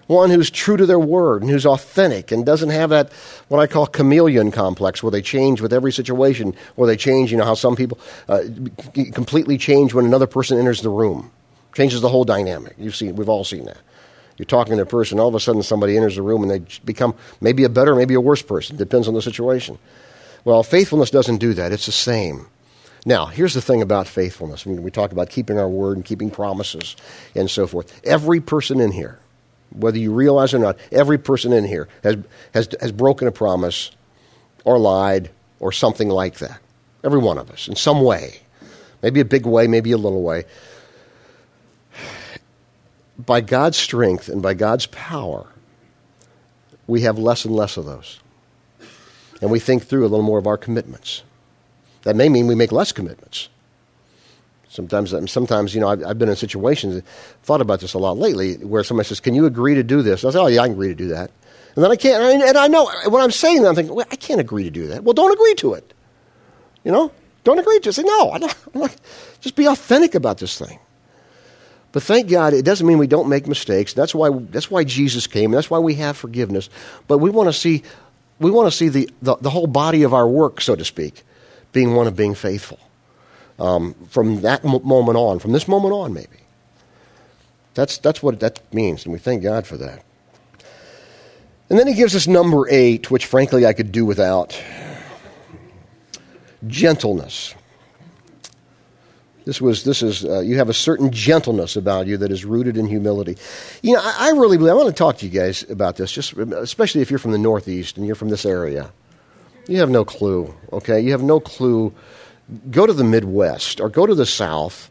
one 0.09 0.31
who's 0.31 0.51
true 0.51 0.77
to 0.77 0.87
their 0.87 0.99
word 0.99 1.43
and 1.43 1.51
who's 1.51 1.67
authentic 1.67 2.33
and 2.33 2.45
doesn't 2.45 2.71
have 2.71 2.91
that 2.91 3.13
what 3.49 3.61
I 3.61 3.67
call 3.67 3.87
chameleon 3.87 4.51
complex 4.51 5.03
where 5.03 5.11
they 5.13 5.23
change 5.23 5.61
with 5.61 5.73
every 5.73 5.93
situation, 5.93 6.55
where 6.75 6.87
they 6.87 6.97
change, 6.97 7.31
you 7.31 7.37
know, 7.37 7.45
how 7.45 7.55
some 7.55 7.77
people 7.77 7.99
uh, 8.29 8.43
completely 9.13 9.59
change 9.59 9.95
when 9.95 10.07
another 10.07 10.27
person 10.27 10.59
enters 10.59 10.81
the 10.83 10.91
room. 10.91 11.31
Changes 11.75 12.01
the 12.01 12.09
whole 12.09 12.25
dynamic. 12.25 12.75
You've 12.79 12.97
seen, 12.97 13.15
we've 13.15 13.29
all 13.29 13.45
seen 13.45 13.67
that. 13.67 13.79
You're 14.39 14.47
talking 14.47 14.77
to 14.77 14.83
a 14.83 14.87
person, 14.87 15.21
all 15.21 15.29
of 15.29 15.35
a 15.35 15.41
sudden 15.41 15.63
somebody 15.63 15.97
enters 15.97 16.17
the 16.17 16.23
room 16.23 16.43
and 16.43 16.51
they 16.51 16.81
become 16.85 17.15
maybe 17.41 17.65
a 17.65 17.69
better, 17.69 17.95
maybe 17.95 18.15
a 18.15 18.21
worse 18.21 18.43
person. 18.43 18.77
Depends 18.77 19.09
on 19.09 19.15
the 19.15 19.23
situation. 19.23 19.79
Well, 20.45 20.63
faithfulness 20.63 21.11
doesn't 21.11 21.39
do 21.39 21.55
that. 21.55 21.73
It's 21.73 21.87
the 21.87 21.93
same. 21.93 22.47
Now, 23.05 23.27
here's 23.27 23.55
the 23.55 23.61
thing 23.61 23.83
about 23.83 24.07
faithfulness. 24.07 24.65
Mean, 24.65 24.83
we 24.83 24.91
talk 24.91 25.13
about 25.13 25.29
keeping 25.29 25.59
our 25.59 25.69
word 25.69 25.97
and 25.97 26.05
keeping 26.05 26.31
promises 26.31 26.97
and 27.35 27.51
so 27.51 27.67
forth. 27.67 28.01
Every 28.05 28.41
person 28.41 28.81
in 28.81 28.93
here, 28.93 29.19
whether 29.71 29.99
you 29.99 30.13
realize 30.13 30.55
it 30.55 30.59
or 30.59 30.61
not, 30.61 30.79
every 30.91 31.19
person 31.19 31.53
in 31.53 31.65
here 31.65 31.89
has, 32.03 32.17
has, 32.55 32.69
has 32.81 32.93
broken 32.93 33.29
a 33.29 33.33
promise 33.33 33.91
or 34.65 34.79
lied 34.79 35.31
or 35.61 35.73
something 35.73 36.09
like 36.09 36.39
that. 36.39 36.61
Every 37.05 37.19
one 37.19 37.39
of 37.39 37.51
us, 37.51 37.69
in 37.69 37.77
some 37.77 38.03
way. 38.03 38.41
Maybe 39.03 39.21
a 39.21 39.25
big 39.25 39.47
way, 39.47 39.67
maybe 39.67 39.93
a 39.93 39.97
little 39.97 40.23
way. 40.23 40.45
By 43.19 43.41
God's 43.41 43.77
strength 43.77 44.29
and 44.29 44.43
by 44.43 44.55
God's 44.55 44.87
power, 44.87 45.47
we 46.87 47.03
have 47.03 47.19
less 47.19 47.45
and 47.45 47.55
less 47.55 47.77
of 47.77 47.85
those. 47.85 48.19
And 49.41 49.51
we 49.51 49.61
think 49.61 49.85
through 49.85 50.03
a 50.03 50.09
little 50.09 50.23
more 50.23 50.39
of 50.39 50.47
our 50.47 50.57
commitments. 50.57 51.23
That 52.03 52.17
may 52.17 52.29
mean 52.29 52.47
we 52.47 52.55
make 52.55 52.73
less 52.73 52.91
commitments. 52.91 53.49
Sometimes, 54.69 55.15
um, 55.15 55.27
sometimes 55.27 55.75
you 55.75 55.81
know, 55.81 55.89
I've, 55.89 56.05
I've, 56.05 56.19
been 56.19 56.29
in 56.29 56.37
situations, 56.37 57.03
thought 57.43 57.61
about 57.61 57.81
this 57.81 57.95
a 57.95 57.99
lot 57.99 58.19
lately, 58.19 58.57
where 58.57 58.85
somebody 58.85 59.09
says, 59.09 59.21
"Can 59.21 59.35
you 59.35 59.47
agree 59.47 59.75
to 59.75 59.83
do 59.83 60.03
this?" 60.03 60.25
I 60.25 60.31
say, 60.31 60.39
"Oh 60.39 60.47
yeah, 60.47 60.61
I 60.61 60.67
can 60.67 60.75
agree 60.75 60.89
to 60.89 60.95
do 60.95 61.09
that." 61.09 61.31
And 61.79 61.85
then 61.85 61.93
I 61.93 61.97
can't, 61.97 62.43
and 62.43 62.59
I 62.59 62.67
know 62.67 62.91
when 63.09 63.23
I'm 63.23 63.31
saying 63.31 63.63
that, 63.63 63.69
I'm 63.69 63.77
thinking, 63.77 63.95
well, 63.95 64.05
I 64.11 64.17
can't 64.17 64.41
agree 64.41 64.65
to 64.65 64.71
do 64.71 64.89
that. 64.89 65.05
Well, 65.05 65.13
don't 65.13 65.33
agree 65.33 65.55
to 65.59 65.75
it. 65.75 65.95
You 66.83 66.91
know? 66.91 67.13
Don't 67.45 67.61
agree 67.61 67.79
to 67.79 67.91
it. 67.91 67.93
Say, 67.93 68.03
no, 68.03 68.33
I'm 68.33 68.41
not, 68.41 68.57
I'm 68.75 68.81
not. 68.81 68.97
just 69.41 69.55
be 69.55 69.67
authentic 69.67 70.17
about 70.17 70.39
this 70.39 70.59
thing. 70.59 70.81
But 71.93 72.03
thank 72.03 72.29
God, 72.29 72.53
it 72.53 72.65
doesn't 72.65 72.85
mean 72.85 72.99
we 72.99 73.07
don't 73.07 73.29
make 73.29 73.47
mistakes. 73.47 73.93
That's 73.93 74.13
why, 74.13 74.29
that's 74.51 74.73
why 74.73 74.83
Jesus 74.83 75.29
came. 75.29 75.53
That's 75.53 75.71
why 75.71 75.79
we 75.79 75.95
have 75.95 76.17
forgiveness. 76.17 76.69
But 77.07 77.19
we 77.19 77.31
want 77.31 77.49
to 77.49 77.53
see, 77.53 77.85
we 78.41 78.51
want 78.51 78.67
to 78.67 78.77
see 78.77 78.89
the, 78.89 79.09
the, 79.23 79.37
the 79.37 79.51
whole 79.51 79.69
body 79.69 80.03
of 80.03 80.13
our 80.13 80.27
work, 80.27 80.61
so 80.61 80.75
to 80.75 80.85
speak, 80.85 81.23
being 81.71 81.95
one 81.95 82.09
of 82.09 82.17
being 82.17 82.35
faithful. 82.35 82.81
Um, 83.59 83.95
from 84.09 84.43
that 84.43 84.65
moment 84.65 85.19
on, 85.19 85.41
from 85.41 85.53
this 85.53 85.67
moment 85.67 85.93
on, 85.93 86.13
maybe. 86.13 86.39
That's, 87.75 87.99
that's 87.99 88.23
what 88.23 88.39
that 88.41 88.73
means, 88.73 89.05
and 89.05 89.13
we 89.13 89.19
thank 89.19 89.43
God 89.43 89.67
for 89.67 89.77
that. 89.77 90.05
And 91.71 91.79
then 91.79 91.87
he 91.87 91.95
gives 91.95 92.17
us 92.17 92.27
number 92.27 92.67
eight, 92.71 93.11
which 93.11 93.27
frankly 93.27 93.67
I 93.67 93.73
could 93.73 93.93
do 93.93 94.07
without 94.07 94.61
gentleness. 96.67 97.55
This 99.45 99.61
was 99.61 99.85
this 99.85 100.03
is 100.03 100.25
uh, 100.25 100.41
you 100.41 100.57
have 100.59 100.69
a 100.69 100.75
certain 100.75 101.11
gentleness 101.11 101.77
about 101.77 102.07
you 102.07 102.19
that 102.19 102.31
is 102.31 102.45
rooted 102.45 102.77
in 102.77 102.87
humility. 102.87 103.39
You 103.83 103.95
know, 103.95 104.01
I, 104.03 104.29
I 104.29 104.31
really 104.31 104.59
believe 104.59 104.73
I 104.73 104.77
want 104.77 104.89
to 104.89 104.95
talk 104.95 105.19
to 105.19 105.27
you 105.27 105.33
guys 105.33 105.69
about 105.71 105.97
this, 105.97 106.13
just 106.13 106.35
especially 106.35 107.01
if 107.01 107.11
you're 107.11 107.19
from 107.19 107.33
the 107.33 107.39
Northeast 107.39 107.97
and 107.97 108.07
you're 108.07 108.15
from 108.15 108.29
this 108.29 108.45
area. 108.45 108.91
You 109.67 109.79
have 109.79 109.89
no 109.89 110.05
clue. 110.05 110.55
Okay, 110.73 111.01
you 111.01 111.13
have 111.13 111.23
no 111.23 111.41
clue. 111.41 111.95
Go 112.71 112.87
to 112.87 112.93
the 112.93 113.05
Midwest 113.05 113.81
or 113.81 113.89
go 113.89 114.07
to 114.07 114.15
the 114.15 114.27
South 114.27 114.91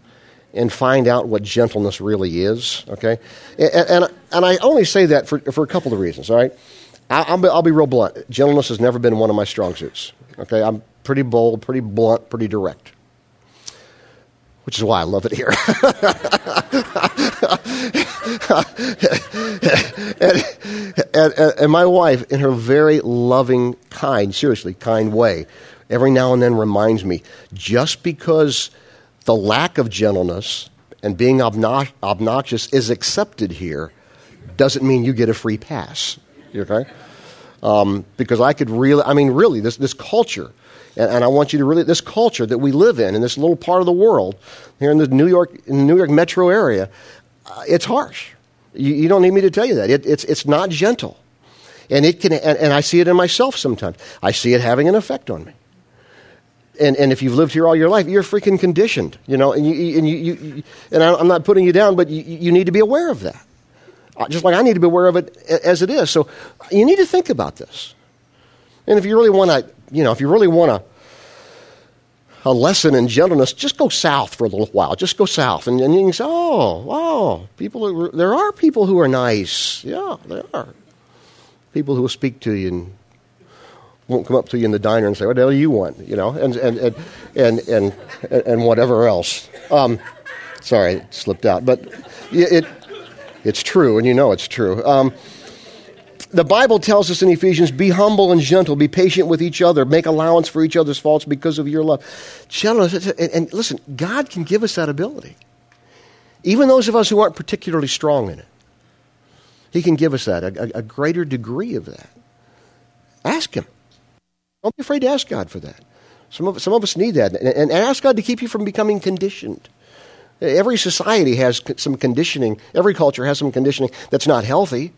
and 0.53 0.71
find 0.71 1.07
out 1.07 1.27
what 1.27 1.43
gentleness 1.43 1.99
really 1.99 2.41
is. 2.41 2.85
Okay, 2.89 3.17
and 3.57 3.73
and, 3.73 4.13
and 4.31 4.45
I 4.45 4.57
only 4.57 4.85
say 4.85 5.07
that 5.07 5.27
for 5.27 5.39
for 5.39 5.63
a 5.63 5.67
couple 5.67 5.93
of 5.93 5.99
reasons. 5.99 6.29
All 6.29 6.37
right, 6.37 6.53
I'll 7.09 7.37
be, 7.37 7.47
I'll 7.47 7.61
be 7.61 7.71
real 7.71 7.87
blunt. 7.87 8.29
Gentleness 8.29 8.69
has 8.69 8.79
never 8.79 8.99
been 8.99 9.17
one 9.17 9.29
of 9.29 9.35
my 9.35 9.43
strong 9.43 9.75
suits. 9.75 10.13
Okay, 10.37 10.61
I'm 10.61 10.83
pretty 11.03 11.23
bold, 11.23 11.61
pretty 11.61 11.79
blunt, 11.79 12.29
pretty 12.29 12.47
direct 12.47 12.91
which 14.67 14.77
is 14.77 14.83
why 14.83 14.99
I 14.99 15.03
love 15.03 15.25
it 15.25 15.31
here. 15.31 15.47
and, 21.13 21.33
and, 21.39 21.53
and, 21.57 21.71
my 21.71 21.85
wife, 21.85 22.29
in 22.29 22.41
her 22.41 22.51
very 22.51 22.99
loving, 22.99 23.75
kind, 23.89 24.35
seriously, 24.35 24.73
kind 24.73 25.13
way, 25.13 25.45
every 25.89 26.11
now 26.11 26.33
and 26.33 26.41
then 26.41 26.55
reminds 26.55 27.03
me 27.05 27.23
just 27.53 28.03
because 28.03 28.69
the 29.25 29.35
lack 29.35 29.77
of 29.77 29.89
gentleness 29.89 30.69
and 31.03 31.17
being 31.17 31.41
obnoxious 31.41 32.67
is 32.73 32.89
accepted 32.89 33.51
here 33.51 33.91
doesn't 34.55 34.85
mean 34.85 35.03
you 35.03 35.13
get 35.13 35.29
a 35.29 35.33
free 35.33 35.57
pass. 35.57 36.17
Okay? 36.55 36.89
Um, 37.61 38.05
because 38.17 38.39
I 38.41 38.53
could 38.53 38.69
really, 38.69 39.03
I 39.03 39.13
mean, 39.13 39.31
really, 39.31 39.59
this, 39.59 39.77
this 39.77 39.93
culture 39.93 40.51
and, 40.97 41.11
and, 41.11 41.23
I 41.23 41.27
want 41.27 41.53
you 41.53 41.59
to 41.59 41.65
really, 41.65 41.83
this 41.83 42.01
culture 42.01 42.45
that 42.45 42.57
we 42.57 42.71
live 42.71 42.99
in, 42.99 43.13
in 43.13 43.21
this 43.21 43.37
little 43.37 43.55
part 43.55 43.81
of 43.81 43.85
the 43.85 43.91
world, 43.91 44.35
here 44.79 44.91
in 44.91 44.97
the 44.97 45.07
New 45.07 45.27
York, 45.27 45.55
in 45.67 45.77
the 45.77 45.83
New 45.83 45.95
York 45.95 46.09
metro 46.09 46.49
area, 46.49 46.89
uh, 47.45 47.63
it's 47.67 47.85
harsh. 47.85 48.31
You, 48.73 48.93
you, 48.93 49.07
don't 49.07 49.21
need 49.21 49.31
me 49.31 49.41
to 49.41 49.51
tell 49.51 49.65
you 49.65 49.75
that. 49.75 49.89
It, 49.89 50.05
it's, 50.05 50.23
it's 50.23 50.45
not 50.45 50.69
gentle. 50.69 51.17
And, 51.89 52.05
it 52.05 52.19
can, 52.19 52.33
and, 52.33 52.57
and 52.57 52.73
I 52.73 52.81
see 52.81 52.99
it 52.99 53.07
in 53.07 53.15
myself 53.15 53.55
sometimes. 53.55 53.97
I 54.21 54.31
see 54.31 54.53
it 54.53 54.61
having 54.61 54.87
an 54.87 54.95
effect 54.95 55.29
on 55.29 55.45
me. 55.45 55.53
And, 56.79 56.95
and 56.97 57.11
if 57.11 57.21
you've 57.21 57.33
lived 57.33 57.53
here 57.53 57.67
all 57.67 57.75
your 57.75 57.89
life, 57.89 58.07
you're 58.07 58.23
freaking 58.23 58.59
conditioned, 58.59 59.17
you 59.25 59.37
know, 59.37 59.53
and, 59.53 59.65
you, 59.65 59.97
and, 59.97 60.07
you, 60.07 60.15
you 60.17 60.63
and 60.91 61.03
I'm 61.03 61.27
not 61.27 61.43
putting 61.43 61.65
you 61.65 61.71
down, 61.71 61.95
but 61.95 62.09
you, 62.09 62.21
you 62.21 62.51
need 62.51 62.65
to 62.65 62.71
be 62.71 62.79
aware 62.79 63.09
of 63.09 63.21
that. 63.21 63.43
Uh, 64.15 64.27
just 64.27 64.43
like 64.43 64.55
I 64.55 64.61
need 64.61 64.73
to 64.73 64.79
be 64.79 64.87
aware 64.87 65.07
of 65.07 65.15
it 65.15 65.37
as 65.47 65.81
it 65.81 65.89
is. 65.89 66.09
So 66.09 66.27
you 66.71 66.85
need 66.85 66.97
to 66.97 67.05
think 67.05 67.29
about 67.29 67.57
this. 67.57 67.93
And 68.87 68.97
if 68.97 69.05
you 69.05 69.15
really 69.15 69.29
want 69.29 69.51
to, 69.51 69.69
you 69.91 70.03
know, 70.03 70.11
if 70.11 70.21
you 70.21 70.29
really 70.29 70.47
want 70.47 70.71
a, 70.71 70.83
a 72.45 72.53
lesson 72.53 72.95
in 72.95 73.07
gentleness, 73.07 73.53
just 73.53 73.77
go 73.77 73.89
south 73.89 74.35
for 74.35 74.45
a 74.45 74.47
little 74.47 74.67
while. 74.67 74.95
Just 74.95 75.17
go 75.17 75.25
south. 75.25 75.67
And, 75.67 75.81
and 75.81 75.93
you 75.93 76.01
can 76.01 76.13
say, 76.13 76.23
oh, 76.25 76.81
wow, 76.81 77.47
people 77.57 78.05
are, 78.05 78.11
there 78.11 78.33
are 78.33 78.51
people 78.53 78.85
who 78.85 78.99
are 78.99 79.07
nice. 79.07 79.83
Yeah, 79.83 80.17
there 80.25 80.45
are. 80.53 80.73
People 81.73 81.95
who 81.95 82.01
will 82.01 82.09
speak 82.09 82.39
to 82.41 82.53
you 82.53 82.67
and 82.69 82.97
won't 84.07 84.25
come 84.25 84.35
up 84.35 84.49
to 84.49 84.57
you 84.57 84.65
in 84.65 84.71
the 84.71 84.79
diner 84.79 85.07
and 85.07 85.17
say, 85.17 85.25
what 85.25 85.35
the 85.35 85.41
hell 85.41 85.51
do 85.51 85.55
you 85.55 85.69
want? 85.69 85.97
You 86.07 86.15
know, 86.15 86.29
and, 86.29 86.55
and, 86.55 86.77
and, 86.77 86.95
and, 87.35 87.59
and, 87.69 87.93
and 88.31 88.65
whatever 88.65 89.07
else. 89.07 89.49
Um, 89.69 89.99
sorry, 90.61 90.95
it 90.95 91.13
slipped 91.13 91.45
out. 91.45 91.65
But 91.65 91.81
it, 92.31 92.65
it's 93.43 93.61
true, 93.63 93.97
and 93.97 94.07
you 94.07 94.13
know 94.13 94.31
it's 94.31 94.47
true. 94.47 94.83
Um, 94.85 95.13
the 96.31 96.43
Bible 96.43 96.79
tells 96.79 97.09
us 97.09 97.21
in 97.21 97.29
Ephesians 97.29 97.71
be 97.71 97.89
humble 97.89 98.31
and 98.31 98.41
gentle, 98.41 98.75
be 98.75 98.87
patient 98.87 99.27
with 99.27 99.41
each 99.41 99.61
other, 99.61 99.85
make 99.85 100.05
allowance 100.05 100.47
for 100.47 100.63
each 100.63 100.75
other's 100.75 100.99
faults 100.99 101.25
because 101.25 101.57
of 101.57 101.67
your 101.67 101.83
love. 101.83 102.45
Gentleness, 102.49 103.07
and, 103.07 103.31
and 103.31 103.53
listen, 103.53 103.79
God 103.95 104.29
can 104.29 104.43
give 104.43 104.63
us 104.63 104.75
that 104.75 104.89
ability. 104.89 105.37
Even 106.43 106.67
those 106.67 106.87
of 106.87 106.95
us 106.95 107.09
who 107.09 107.19
aren't 107.19 107.35
particularly 107.35 107.87
strong 107.87 108.29
in 108.29 108.39
it, 108.39 108.45
He 109.71 109.81
can 109.81 109.95
give 109.95 110.13
us 110.13 110.25
that, 110.25 110.43
a, 110.43 110.77
a 110.77 110.81
greater 110.81 111.23
degree 111.23 111.75
of 111.75 111.85
that. 111.85 112.09
Ask 113.23 113.53
Him. 113.53 113.65
Don't 114.67 114.75
be 114.75 114.81
afraid 114.81 114.99
to 115.03 115.07
ask 115.07 115.29
God 115.29 115.49
for 115.49 115.61
that. 115.61 115.79
Some 116.29 116.45
of, 116.45 116.61
some 116.61 116.73
of 116.73 116.83
us 116.83 116.97
need 116.97 117.11
that. 117.11 117.33
And, 117.33 117.47
and 117.47 117.71
ask 117.71 118.03
God 118.03 118.17
to 118.17 118.21
keep 118.21 118.41
you 118.41 118.49
from 118.49 118.65
becoming 118.65 118.99
conditioned. 118.99 119.69
Every 120.41 120.77
society 120.77 121.37
has 121.37 121.61
some 121.77 121.95
conditioning, 121.95 122.59
every 122.75 122.93
culture 122.93 123.25
has 123.25 123.39
some 123.39 123.49
conditioning 123.49 123.91
that's 124.09 124.27
not 124.27 124.43
healthy. 124.43 124.91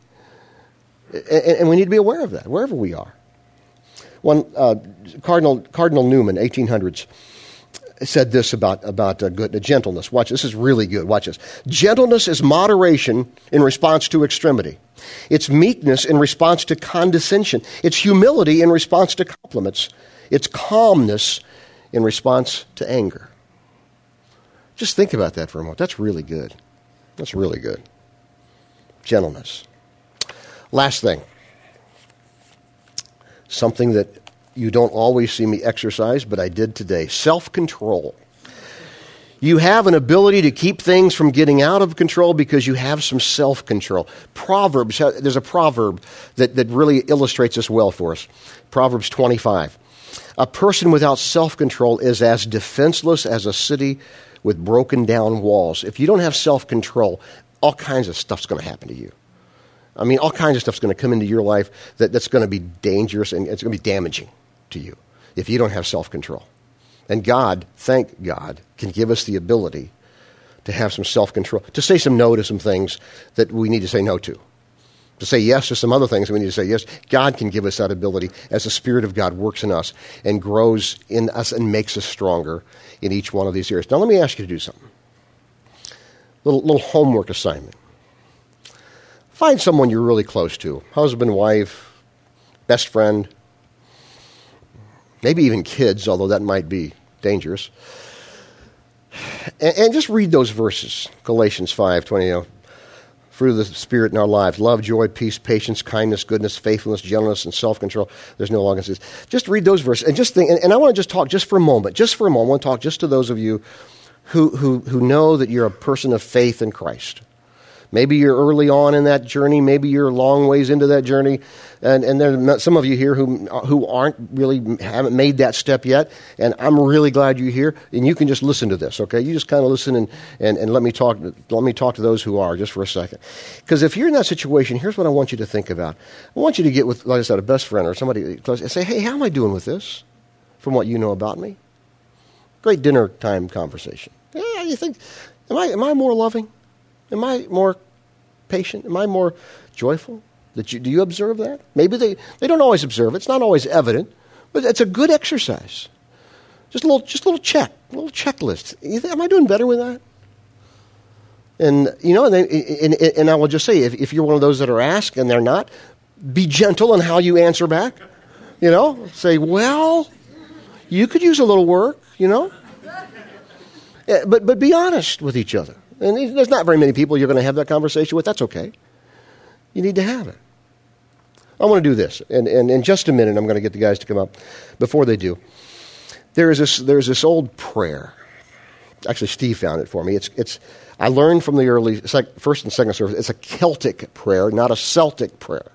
And 1.31 1.69
we 1.69 1.75
need 1.75 1.83
to 1.83 1.89
be 1.91 1.97
aware 1.97 2.23
of 2.23 2.31
that 2.31 2.47
wherever 2.47 2.73
we 2.73 2.95
are. 2.95 3.13
One 4.23 4.51
uh, 4.57 4.73
Cardinal 5.21 5.59
Cardinal 5.59 6.03
Newman, 6.03 6.37
1800s, 6.37 7.05
said 8.01 8.31
this 8.31 8.53
about 8.53 8.83
about 8.83 9.21
uh, 9.21 9.29
good 9.29 9.55
uh, 9.55 9.59
gentleness. 9.59 10.11
Watch 10.11 10.29
this 10.29 10.43
is 10.43 10.55
really 10.55 10.87
good. 10.87 11.05
Watch 11.05 11.25
this. 11.25 11.39
Gentleness 11.67 12.27
is 12.27 12.41
moderation 12.41 13.31
in 13.51 13.61
response 13.61 14.07
to 14.09 14.23
extremity. 14.23 14.77
It's 15.29 15.49
meekness 15.49 16.05
in 16.05 16.17
response 16.17 16.65
to 16.65 16.75
condescension. 16.75 17.61
It's 17.83 17.97
humility 17.97 18.61
in 18.61 18.69
response 18.69 19.15
to 19.15 19.25
compliments. 19.25 19.89
It's 20.29 20.47
calmness 20.47 21.39
in 21.91 22.03
response 22.03 22.65
to 22.75 22.89
anger. 22.89 23.29
Just 24.75 24.95
think 24.95 25.13
about 25.13 25.33
that 25.33 25.49
for 25.49 25.59
a 25.59 25.63
moment. 25.63 25.77
That's 25.77 25.99
really 25.99 26.23
good. 26.23 26.53
That's 27.15 27.33
really 27.33 27.59
good. 27.59 27.81
Gentleness. 29.03 29.63
Last 30.71 31.01
thing 31.01 31.21
something 33.49 33.91
that 33.93 34.28
you 34.55 34.71
don't 34.71 34.91
always 34.91 35.31
see 35.31 35.45
me 35.45 35.63
exercise, 35.63 36.25
but 36.25 36.39
I 36.39 36.49
did 36.49 36.75
today 36.75 37.07
self 37.07 37.51
control. 37.51 38.15
You 39.41 39.57
have 39.57 39.87
an 39.87 39.93
ability 39.93 40.41
to 40.41 40.51
keep 40.51 40.81
things 40.81 41.15
from 41.15 41.31
getting 41.31 41.61
out 41.61 41.81
of 41.81 41.95
control 41.95 42.33
because 42.33 42.67
you 42.67 42.73
have 42.73 43.03
some 43.03 43.19
self 43.19 43.65
control. 43.65 44.07
Proverbs, 44.33 44.97
there's 44.97 45.37
a 45.37 45.41
proverb 45.41 46.01
that, 46.35 46.55
that 46.55 46.67
really 46.67 46.99
illustrates 46.99 47.55
this 47.55 47.69
well 47.69 47.91
for 47.91 48.11
us. 48.11 48.27
Proverbs 48.69 49.09
25. 49.09 49.77
A 50.37 50.47
person 50.47 50.91
without 50.91 51.19
self 51.19 51.55
control 51.55 51.99
is 51.99 52.21
as 52.21 52.45
defenseless 52.45 53.25
as 53.25 53.45
a 53.45 53.53
city 53.53 53.99
with 54.43 54.63
broken 54.63 55.05
down 55.05 55.41
walls. 55.41 55.83
If 55.83 55.99
you 55.99 56.07
don't 56.07 56.19
have 56.19 56.35
self 56.35 56.67
control, 56.67 57.21
all 57.61 57.73
kinds 57.73 58.07
of 58.07 58.17
stuff's 58.17 58.45
going 58.45 58.61
to 58.61 58.67
happen 58.67 58.89
to 58.89 58.95
you. 58.95 59.11
I 59.99 60.05
mean, 60.05 60.17
all 60.17 60.31
kinds 60.31 60.55
of 60.55 60.61
stuff's 60.61 60.79
going 60.79 60.95
to 60.95 60.99
come 60.99 61.11
into 61.11 61.25
your 61.25 61.41
life 61.41 61.69
that, 61.97 62.13
that's 62.13 62.29
going 62.29 62.41
to 62.41 62.47
be 62.47 62.59
dangerous 62.59 63.33
and 63.33 63.47
it's 63.47 63.61
going 63.61 63.71
to 63.71 63.77
be 63.77 63.83
damaging 63.83 64.29
to 64.71 64.79
you 64.79 64.95
if 65.35 65.49
you 65.49 65.57
don't 65.57 65.71
have 65.71 65.85
self 65.85 66.09
control. 66.09 66.47
And 67.09 67.23
God, 67.23 67.65
thank 67.75 68.23
God, 68.23 68.61
can 68.77 68.91
give 68.91 69.11
us 69.11 69.25
the 69.25 69.35
ability 69.35 69.91
to 70.65 70.71
have 70.71 70.93
some 70.93 71.03
self 71.03 71.33
control, 71.33 71.61
to 71.73 71.81
say 71.81 71.97
some 71.97 72.15
no 72.15 72.35
to 72.35 72.43
some 72.43 72.59
things 72.59 72.97
that 73.35 73.51
we 73.51 73.67
need 73.67 73.81
to 73.81 73.87
say 73.87 74.01
no 74.01 74.17
to, 74.19 74.39
to 75.19 75.25
say 75.25 75.39
yes 75.39 75.67
to 75.67 75.75
some 75.75 75.91
other 75.91 76.07
things 76.07 76.27
that 76.27 76.33
we 76.33 76.39
need 76.39 76.45
to 76.45 76.51
say 76.51 76.63
yes. 76.63 76.85
God 77.09 77.37
can 77.37 77.49
give 77.49 77.65
us 77.65 77.77
that 77.77 77.91
ability 77.91 78.29
as 78.51 78.63
the 78.63 78.69
Spirit 78.69 79.03
of 79.03 79.15
God 79.15 79.33
works 79.33 79.63
in 79.63 79.71
us 79.71 79.93
and 80.23 80.41
grows 80.41 80.97
in 81.09 81.29
us 81.31 81.51
and 81.51 81.71
makes 81.71 81.97
us 81.97 82.05
stronger 82.05 82.63
in 83.01 83.11
each 83.11 83.33
one 83.33 83.47
of 83.47 83.53
these 83.53 83.69
areas. 83.69 83.89
Now, 83.91 83.97
let 83.97 84.07
me 84.07 84.17
ask 84.17 84.39
you 84.39 84.45
to 84.45 84.49
do 84.49 84.59
something. 84.59 84.89
Little, 86.45 86.61
little 86.61 86.79
homework 86.79 87.29
assignment. 87.29 87.75
Find 89.39 89.61
someone 89.61 89.89
you're 89.89 90.01
really 90.01 90.25
close 90.25 90.57
to 90.57 90.83
husband, 90.91 91.33
wife, 91.33 91.93
best 92.67 92.89
friend, 92.89 93.25
maybe 95.23 95.43
even 95.43 95.63
kids, 95.63 96.09
although 96.09 96.27
that 96.27 96.41
might 96.41 96.67
be 96.67 96.91
dangerous. 97.21 97.69
And, 99.61 99.77
and 99.77 99.93
just 99.93 100.09
read 100.09 100.31
those 100.31 100.49
verses 100.49 101.07
Galatians 101.23 101.71
5 101.71 102.03
20. 102.03 102.25
You 102.25 102.31
know, 102.33 102.45
the 103.53 103.63
Spirit 103.63 104.11
in 104.11 104.17
our 104.17 104.27
lives 104.27 104.59
love, 104.59 104.81
joy, 104.81 105.07
peace, 105.07 105.37
patience, 105.37 105.81
kindness, 105.81 106.25
goodness, 106.25 106.57
faithfulness, 106.57 106.99
gentleness, 106.99 107.45
and 107.45 107.53
self 107.53 107.79
control. 107.79 108.09
There's 108.35 108.51
no 108.51 108.61
longer 108.61 108.81
Just 109.29 109.47
read 109.47 109.63
those 109.63 109.79
verses 109.79 110.05
and 110.05 110.17
just 110.17 110.33
think. 110.33 110.49
And, 110.49 110.59
and 110.61 110.73
I 110.73 110.75
want 110.75 110.93
to 110.93 110.99
just 110.99 111.09
talk 111.09 111.29
just 111.29 111.45
for 111.45 111.55
a 111.55 111.61
moment, 111.61 111.95
just 111.95 112.15
for 112.15 112.27
a 112.27 112.29
moment. 112.29 112.45
I 112.45 112.49
want 112.49 112.61
to 112.61 112.67
talk 112.67 112.81
just 112.81 112.99
to 112.99 113.07
those 113.07 113.29
of 113.29 113.39
you 113.39 113.61
who, 114.25 114.49
who, 114.49 114.79
who 114.79 114.99
know 114.99 115.37
that 115.37 115.49
you're 115.49 115.65
a 115.65 115.71
person 115.71 116.11
of 116.11 116.21
faith 116.21 116.61
in 116.61 116.73
Christ 116.73 117.21
Maybe 117.91 118.17
you're 118.17 118.35
early 118.35 118.69
on 118.69 118.93
in 118.93 119.05
that 119.05 119.25
journey. 119.25 119.61
Maybe 119.61 119.89
you're 119.89 120.09
a 120.09 120.13
long 120.13 120.47
ways 120.47 120.69
into 120.69 120.87
that 120.87 121.03
journey. 121.03 121.39
And, 121.81 122.03
and 122.03 122.21
there 122.21 122.55
are 122.55 122.59
some 122.59 122.77
of 122.77 122.85
you 122.85 122.95
here 122.95 123.15
who, 123.15 123.47
who 123.47 123.87
aren't 123.87 124.15
really, 124.31 124.61
haven't 124.79 125.15
made 125.15 125.37
that 125.37 125.55
step 125.55 125.85
yet. 125.85 126.11
And 126.37 126.53
I'm 126.59 126.79
really 126.79 127.09
glad 127.09 127.39
you're 127.39 127.49
here. 127.49 127.73
And 127.91 128.05
you 128.05 128.13
can 128.13 128.27
just 128.27 128.43
listen 128.43 128.69
to 128.69 128.77
this, 128.77 128.99
okay? 128.99 129.19
You 129.19 129.33
just 129.33 129.47
kind 129.47 129.63
of 129.63 129.71
listen 129.71 129.95
and, 129.95 130.07
and, 130.39 130.57
and 130.57 130.71
let, 130.71 130.83
me 130.83 130.91
talk, 130.91 131.17
let 131.49 131.63
me 131.63 131.73
talk 131.73 131.95
to 131.95 132.03
those 132.03 132.21
who 132.21 132.37
are 132.37 132.55
just 132.55 132.73
for 132.73 132.83
a 132.83 132.87
second. 132.87 133.17
Because 133.57 133.81
if 133.81 133.97
you're 133.97 134.07
in 134.07 134.13
that 134.13 134.27
situation, 134.27 134.77
here's 134.77 134.97
what 134.97 135.07
I 135.07 135.09
want 135.09 135.31
you 135.31 135.39
to 135.39 135.45
think 135.47 135.71
about. 135.71 135.95
I 136.35 136.39
want 136.39 136.59
you 136.59 136.63
to 136.65 136.71
get 136.71 136.85
with, 136.85 137.07
like 137.07 137.19
I 137.19 137.23
said, 137.23 137.39
a 137.39 137.43
best 137.43 137.65
friend 137.65 137.87
or 137.87 137.95
somebody 137.95 138.35
close 138.37 138.61
and 138.61 138.69
say, 138.69 138.83
hey, 138.83 138.99
how 138.99 139.15
am 139.15 139.23
I 139.23 139.29
doing 139.29 139.51
with 139.51 139.65
this 139.65 140.03
from 140.59 140.75
what 140.75 140.85
you 140.85 140.99
know 140.99 141.11
about 141.11 141.39
me? 141.39 141.57
Great 142.61 142.83
dinner 142.83 143.07
time 143.07 143.49
conversation. 143.49 144.13
Yeah, 144.35 144.61
you 144.61 144.75
think, 144.75 144.97
am 145.49 145.57
I, 145.57 145.65
am 145.67 145.83
I 145.83 145.95
more 145.95 146.13
loving? 146.13 146.51
Am 147.11 147.23
I 147.23 147.47
more 147.49 147.77
patient? 148.47 148.85
Am 148.85 148.97
I 148.97 149.05
more 149.05 149.33
joyful? 149.75 150.21
You, 150.55 150.79
do 150.79 150.89
you 150.89 151.01
observe 151.01 151.37
that? 151.37 151.61
Maybe 151.75 151.97
they, 151.97 152.17
they 152.39 152.47
don't 152.47 152.61
always 152.61 152.83
observe 152.83 153.13
it. 153.13 153.17
It's 153.17 153.27
not 153.27 153.41
always 153.41 153.65
evident, 153.65 154.11
but 154.51 154.65
it's 154.65 154.81
a 154.81 154.85
good 154.85 155.09
exercise. 155.09 155.87
Just 156.69 156.83
a 156.83 156.87
little, 156.87 157.05
just 157.05 157.25
a 157.25 157.29
little 157.29 157.43
check, 157.43 157.71
a 157.91 157.95
little 157.95 158.09
checklist. 158.09 158.75
Think, 158.79 159.05
am 159.05 159.21
I 159.21 159.27
doing 159.27 159.47
better 159.47 159.65
with 159.65 159.79
that? 159.79 160.01
And 161.59 161.95
you 162.01 162.13
know, 162.13 162.25
and, 162.25 162.35
and, 162.35 162.93
and 162.93 163.29
I 163.29 163.35
will 163.35 163.47
just 163.47 163.65
say, 163.65 163.79
if, 163.79 163.93
if 163.93 164.13
you're 164.13 164.23
one 164.23 164.35
of 164.35 164.41
those 164.41 164.59
that 164.59 164.69
are 164.69 164.79
asked 164.79 165.17
and 165.17 165.29
they're 165.29 165.41
not, 165.41 165.69
be 166.33 166.47
gentle 166.47 166.93
in 166.93 167.01
how 167.01 167.17
you 167.17 167.37
answer 167.37 167.67
back. 167.67 167.95
You 168.61 168.71
know, 168.71 169.07
say, 169.13 169.37
well, 169.37 170.09
you 170.89 171.07
could 171.07 171.21
use 171.21 171.39
a 171.39 171.45
little 171.45 171.65
work. 171.65 171.99
You 172.17 172.27
know, 172.27 172.51
eh, 174.07 174.23
but 174.27 174.45
but 174.45 174.59
be 174.59 174.73
honest 174.73 175.21
with 175.21 175.37
each 175.37 175.55
other. 175.55 175.75
And 175.99 176.37
there's 176.37 176.49
not 176.49 176.65
very 176.65 176.77
many 176.77 176.93
people 176.93 177.17
you're 177.17 177.27
going 177.27 177.37
to 177.37 177.43
have 177.43 177.55
that 177.55 177.67
conversation 177.67 178.15
with. 178.15 178.25
That's 178.25 178.41
okay. 178.43 178.71
You 179.73 179.81
need 179.81 179.95
to 179.95 180.03
have 180.03 180.27
it. 180.27 180.37
I 181.59 181.65
want 181.65 181.83
to 181.83 181.89
do 181.89 181.95
this. 181.95 182.21
And, 182.29 182.47
and 182.47 182.71
in 182.71 182.83
just 182.83 183.09
a 183.09 183.11
minute, 183.11 183.37
I'm 183.37 183.43
going 183.43 183.55
to 183.55 183.61
get 183.61 183.73
the 183.73 183.79
guys 183.79 183.99
to 183.99 184.05
come 184.05 184.17
up. 184.17 184.37
Before 184.79 185.05
they 185.05 185.17
do, 185.17 185.37
there 186.33 186.51
is 186.51 186.57
this, 186.57 186.77
there's 186.77 187.07
this 187.07 187.23
old 187.23 187.55
prayer. 187.57 188.13
Actually, 189.07 189.27
Steve 189.27 189.57
found 189.57 189.81
it 189.81 189.89
for 189.89 190.03
me. 190.03 190.15
It's, 190.15 190.29
it's, 190.37 190.59
I 190.99 191.09
learned 191.09 191.43
from 191.43 191.57
the 191.57 191.67
early 191.67 191.97
first 192.37 192.63
and 192.63 192.71
second 192.71 192.93
service, 192.93 193.17
it's 193.17 193.29
a 193.29 193.33
Celtic 193.33 194.13
prayer, 194.13 194.51
not 194.51 194.71
a 194.71 194.75
Celtic 194.75 195.39
prayer. 195.39 195.71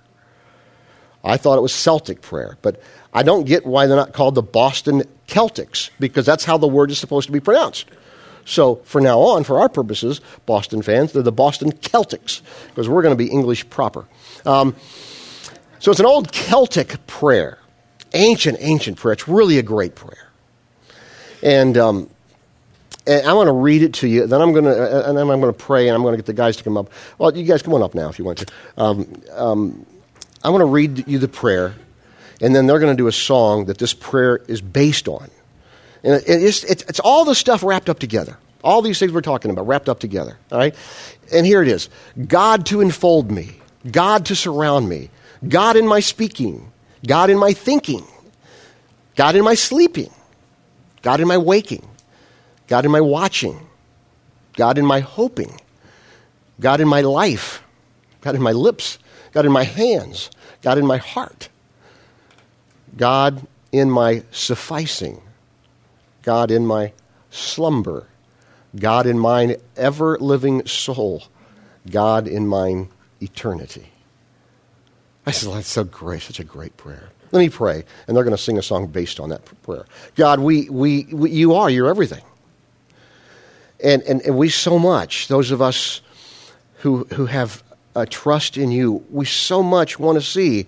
I 1.23 1.37
thought 1.39 1.57
it 1.57 1.63
was 1.63 1.75
Celtic 1.75 2.21
prayer, 2.21 2.59
but 2.61 2.83
I 3.13 3.23
don't 3.23 3.45
get 3.45 3.65
why 3.65 3.87
they're 3.87 3.97
not 3.97 4.13
called 4.13 4.35
the 4.35 4.43
Boston 4.43 5.05
Celtics, 5.27 5.89
because 5.99 6.27
that's 6.27 6.45
how 6.45 6.59
the 6.59 6.67
word 6.67 6.91
is 6.91 6.99
supposed 6.99 7.27
to 7.27 7.33
be 7.33 7.41
pronounced. 7.41 7.87
So, 8.45 8.77
for 8.85 9.01
now 9.01 9.19
on, 9.21 9.45
for 9.45 9.61
our 9.61 9.69
purposes, 9.69 10.21
Boston 10.45 10.83
fans, 10.83 11.13
they're 11.13 11.23
the 11.23 11.33
Boston 11.33 11.73
Celtics, 11.73 12.43
because 12.69 12.89
we're 12.89 13.03
going 13.03 13.17
to 13.17 13.25
be 13.25 13.31
English 13.31 13.69
proper. 13.71 14.07
Um, 14.45 14.75
so, 15.79 15.91
it's 15.91 16.01
an 16.01 16.07
old 16.07 16.31
Celtic 16.33 17.07
prayer, 17.07 17.59
ancient, 18.13 18.59
ancient 18.61 18.99
prayer. 18.99 19.15
It's 19.15 19.29
really 19.29 19.59
a 19.59 19.63
great 19.63 19.95
prayer. 19.95 20.31
And, 21.43 21.79
um, 21.79 22.11
and 23.07 23.27
I 23.27 23.33
want 23.35 23.49
to 23.49 23.53
read 23.53 23.83
it 23.83 23.95
to 23.95 24.09
you. 24.09 24.27
Then 24.27 24.41
I'm 24.41 24.53
going 24.53 24.65
to, 24.65 25.09
and 25.09 25.17
then 25.17 25.29
I'm 25.29 25.41
going 25.41 25.53
to 25.53 25.59
pray, 25.59 25.89
and 25.89 25.97
I'm 25.97 26.03
going 26.03 26.13
to 26.13 26.19
get 26.19 26.27
the 26.27 26.33
guys 26.33 26.57
to 26.57 26.65
come 26.65 26.77
up. 26.77 26.91
Well, 27.19 27.37
you 27.37 27.45
guys 27.45 27.63
come 27.63 27.75
on 27.75 27.83
up 27.83 27.95
now 27.95 28.09
if 28.09 28.19
you 28.19 28.25
want 28.25 28.39
to. 28.39 28.47
Um, 28.77 29.23
um, 29.33 29.87
I 30.43 30.51
want 30.51 30.63
to 30.63 30.67
read 30.67 31.07
you 31.09 31.19
the 31.19 31.29
prayer, 31.29 31.75
and 32.41 32.55
then 32.55 32.67
they're 32.67 32.79
going 32.79 32.95
to 32.95 33.01
do 33.01 33.07
a 33.07 33.13
song 33.13 33.67
that 33.67 33.79
this 33.79 33.95
prayer 33.95 34.41
is 34.49 34.61
based 34.61 35.09
on. 35.09 35.31
And 36.05 36.23
it's, 36.27 36.63
it's, 36.65 36.83
it's 36.83 37.01
all 37.01 37.25
the 37.25 37.35
stuff 37.35 37.63
wrapped 37.63 37.89
up 37.89 37.99
together. 37.99 38.37
All 38.63 38.83
these 38.83 38.99
things 38.99 39.13
we're 39.13 39.23
talking 39.23 39.51
about 39.51 39.67
wrapped 39.67 39.89
up 39.89 40.01
together. 40.01 40.39
All 40.53 40.59
right? 40.59 40.75
And 41.33 41.47
here 41.47 41.63
it 41.63 41.69
is 41.69 41.89
God 42.27 42.67
to 42.67 42.81
enfold 42.81 43.31
me, 43.31 43.57
God 43.91 44.27
to 44.27 44.37
surround 44.37 44.89
me, 44.89 45.11
God 45.49 45.77
in 45.77 45.87
my 45.87 46.01
speaking, 46.01 46.71
God 47.07 47.31
in 47.31 47.39
my 47.39 47.53
thinking, 47.53 48.05
God 49.17 49.35
in 49.35 49.45
my 49.45 49.55
sleeping, 49.55 50.11
God 51.03 51.21
in 51.21 51.29
my 51.29 51.39
waking, 51.39 51.87
God 52.67 52.85
in 52.85 52.91
my 52.91 53.01
watching, 53.01 53.67
God 54.55 54.79
in 54.79 54.85
my 54.85 55.01
hoping, 55.01 55.61
God 56.61 56.81
in 56.81 56.89
my 56.89 57.01
life, 57.01 57.63
God 58.21 58.35
in 58.35 58.43
my 58.43 58.53
lips, 58.53 58.99
God 59.33 59.47
in 59.47 59.53
my 59.53 59.65
hands, 59.65 60.31
God 60.63 60.79
in 60.79 60.87
my 60.87 60.99
heart, 60.99 61.49
God 62.97 63.47
in 63.73 63.91
my 63.91 64.23
sufficing, 64.31 65.21
God 66.25 66.51
in 66.51 66.67
my 66.67 66.93
slumber, 67.31 68.09
God 68.77 69.07
in 69.07 69.19
mine 69.19 69.57
ever 69.77 70.19
living 70.19 70.67
soul, 70.67 71.25
God 71.91 72.27
in 72.27 72.47
mine 72.47 72.89
eternity. 73.21 73.91
I 75.27 75.31
said, 75.31 75.53
that's 75.53 75.69
so 75.69 75.85
great, 75.85 76.23
such 76.23 76.41
a 76.41 76.45
great 76.45 76.77
prayer. 76.77 77.11
Let 77.31 77.41
me 77.41 77.49
pray, 77.51 77.85
and 78.07 78.17
they're 78.17 78.25
going 78.25 78.37
to 78.37 78.43
sing 78.43 78.59
a 78.59 78.63
song 78.63 78.87
based 78.87 79.21
on 79.21 79.29
that 79.31 79.45
prayer. 79.63 79.85
God, 80.15 80.41
we, 80.41 80.69
we, 80.71 81.05
we 81.13 81.31
you 81.31 81.55
are, 81.55 81.69
you're 81.69 81.89
everything. 81.89 82.23
And, 83.83 84.03
and, 84.03 84.23
and 84.23 84.37
we 84.37 84.49
so 84.49 84.79
much, 84.79 85.29
those 85.29 85.51
of 85.51 85.61
us 85.61 86.01
who, 86.79 87.05
who 87.13 87.27
have 87.27 87.63
a 87.95 88.07
trust 88.07 88.57
in 88.57 88.71
you, 88.71 89.05
we 89.11 89.25
so 89.25 89.63
much 89.63 89.99
want 89.99 90.17
to 90.17 90.23
see 90.23 90.67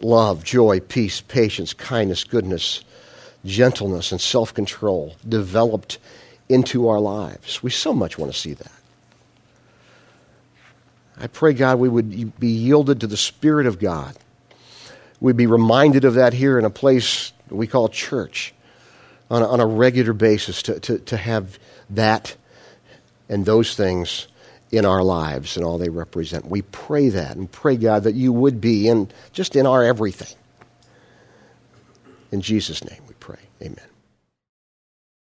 love, 0.00 0.42
joy, 0.44 0.80
peace, 0.80 1.20
patience, 1.20 1.72
kindness, 1.72 2.24
goodness, 2.24 2.82
gentleness 3.46 4.12
and 4.12 4.20
self 4.20 4.52
control 4.52 5.16
developed 5.26 5.98
into 6.48 6.88
our 6.88 7.00
lives. 7.00 7.62
We 7.62 7.70
so 7.70 7.92
much 7.92 8.18
want 8.18 8.32
to 8.32 8.38
see 8.38 8.54
that. 8.54 8.72
I 11.18 11.28
pray, 11.28 11.54
God, 11.54 11.78
we 11.78 11.88
would 11.88 12.38
be 12.38 12.48
yielded 12.48 13.00
to 13.00 13.06
the 13.06 13.16
Spirit 13.16 13.66
of 13.66 13.78
God. 13.78 14.14
We'd 15.18 15.36
be 15.36 15.46
reminded 15.46 16.04
of 16.04 16.14
that 16.14 16.34
here 16.34 16.58
in 16.58 16.66
a 16.66 16.70
place 16.70 17.32
we 17.48 17.66
call 17.66 17.88
church 17.88 18.52
on 19.30 19.40
a, 19.40 19.48
on 19.48 19.60
a 19.60 19.66
regular 19.66 20.12
basis 20.12 20.62
to, 20.62 20.78
to, 20.80 20.98
to 20.98 21.16
have 21.16 21.58
that 21.90 22.36
and 23.28 23.46
those 23.46 23.74
things 23.74 24.28
in 24.70 24.84
our 24.84 25.02
lives 25.02 25.56
and 25.56 25.64
all 25.64 25.78
they 25.78 25.88
represent. 25.88 26.46
We 26.46 26.62
pray 26.62 27.08
that 27.08 27.36
and 27.36 27.50
pray, 27.50 27.76
God, 27.76 28.02
that 28.02 28.14
you 28.14 28.32
would 28.32 28.60
be 28.60 28.88
in 28.88 29.10
just 29.32 29.56
in 29.56 29.66
our 29.66 29.82
everything. 29.82 30.36
In 32.30 32.42
Jesus' 32.42 32.84
name. 32.84 33.05
Amen. 33.62 33.95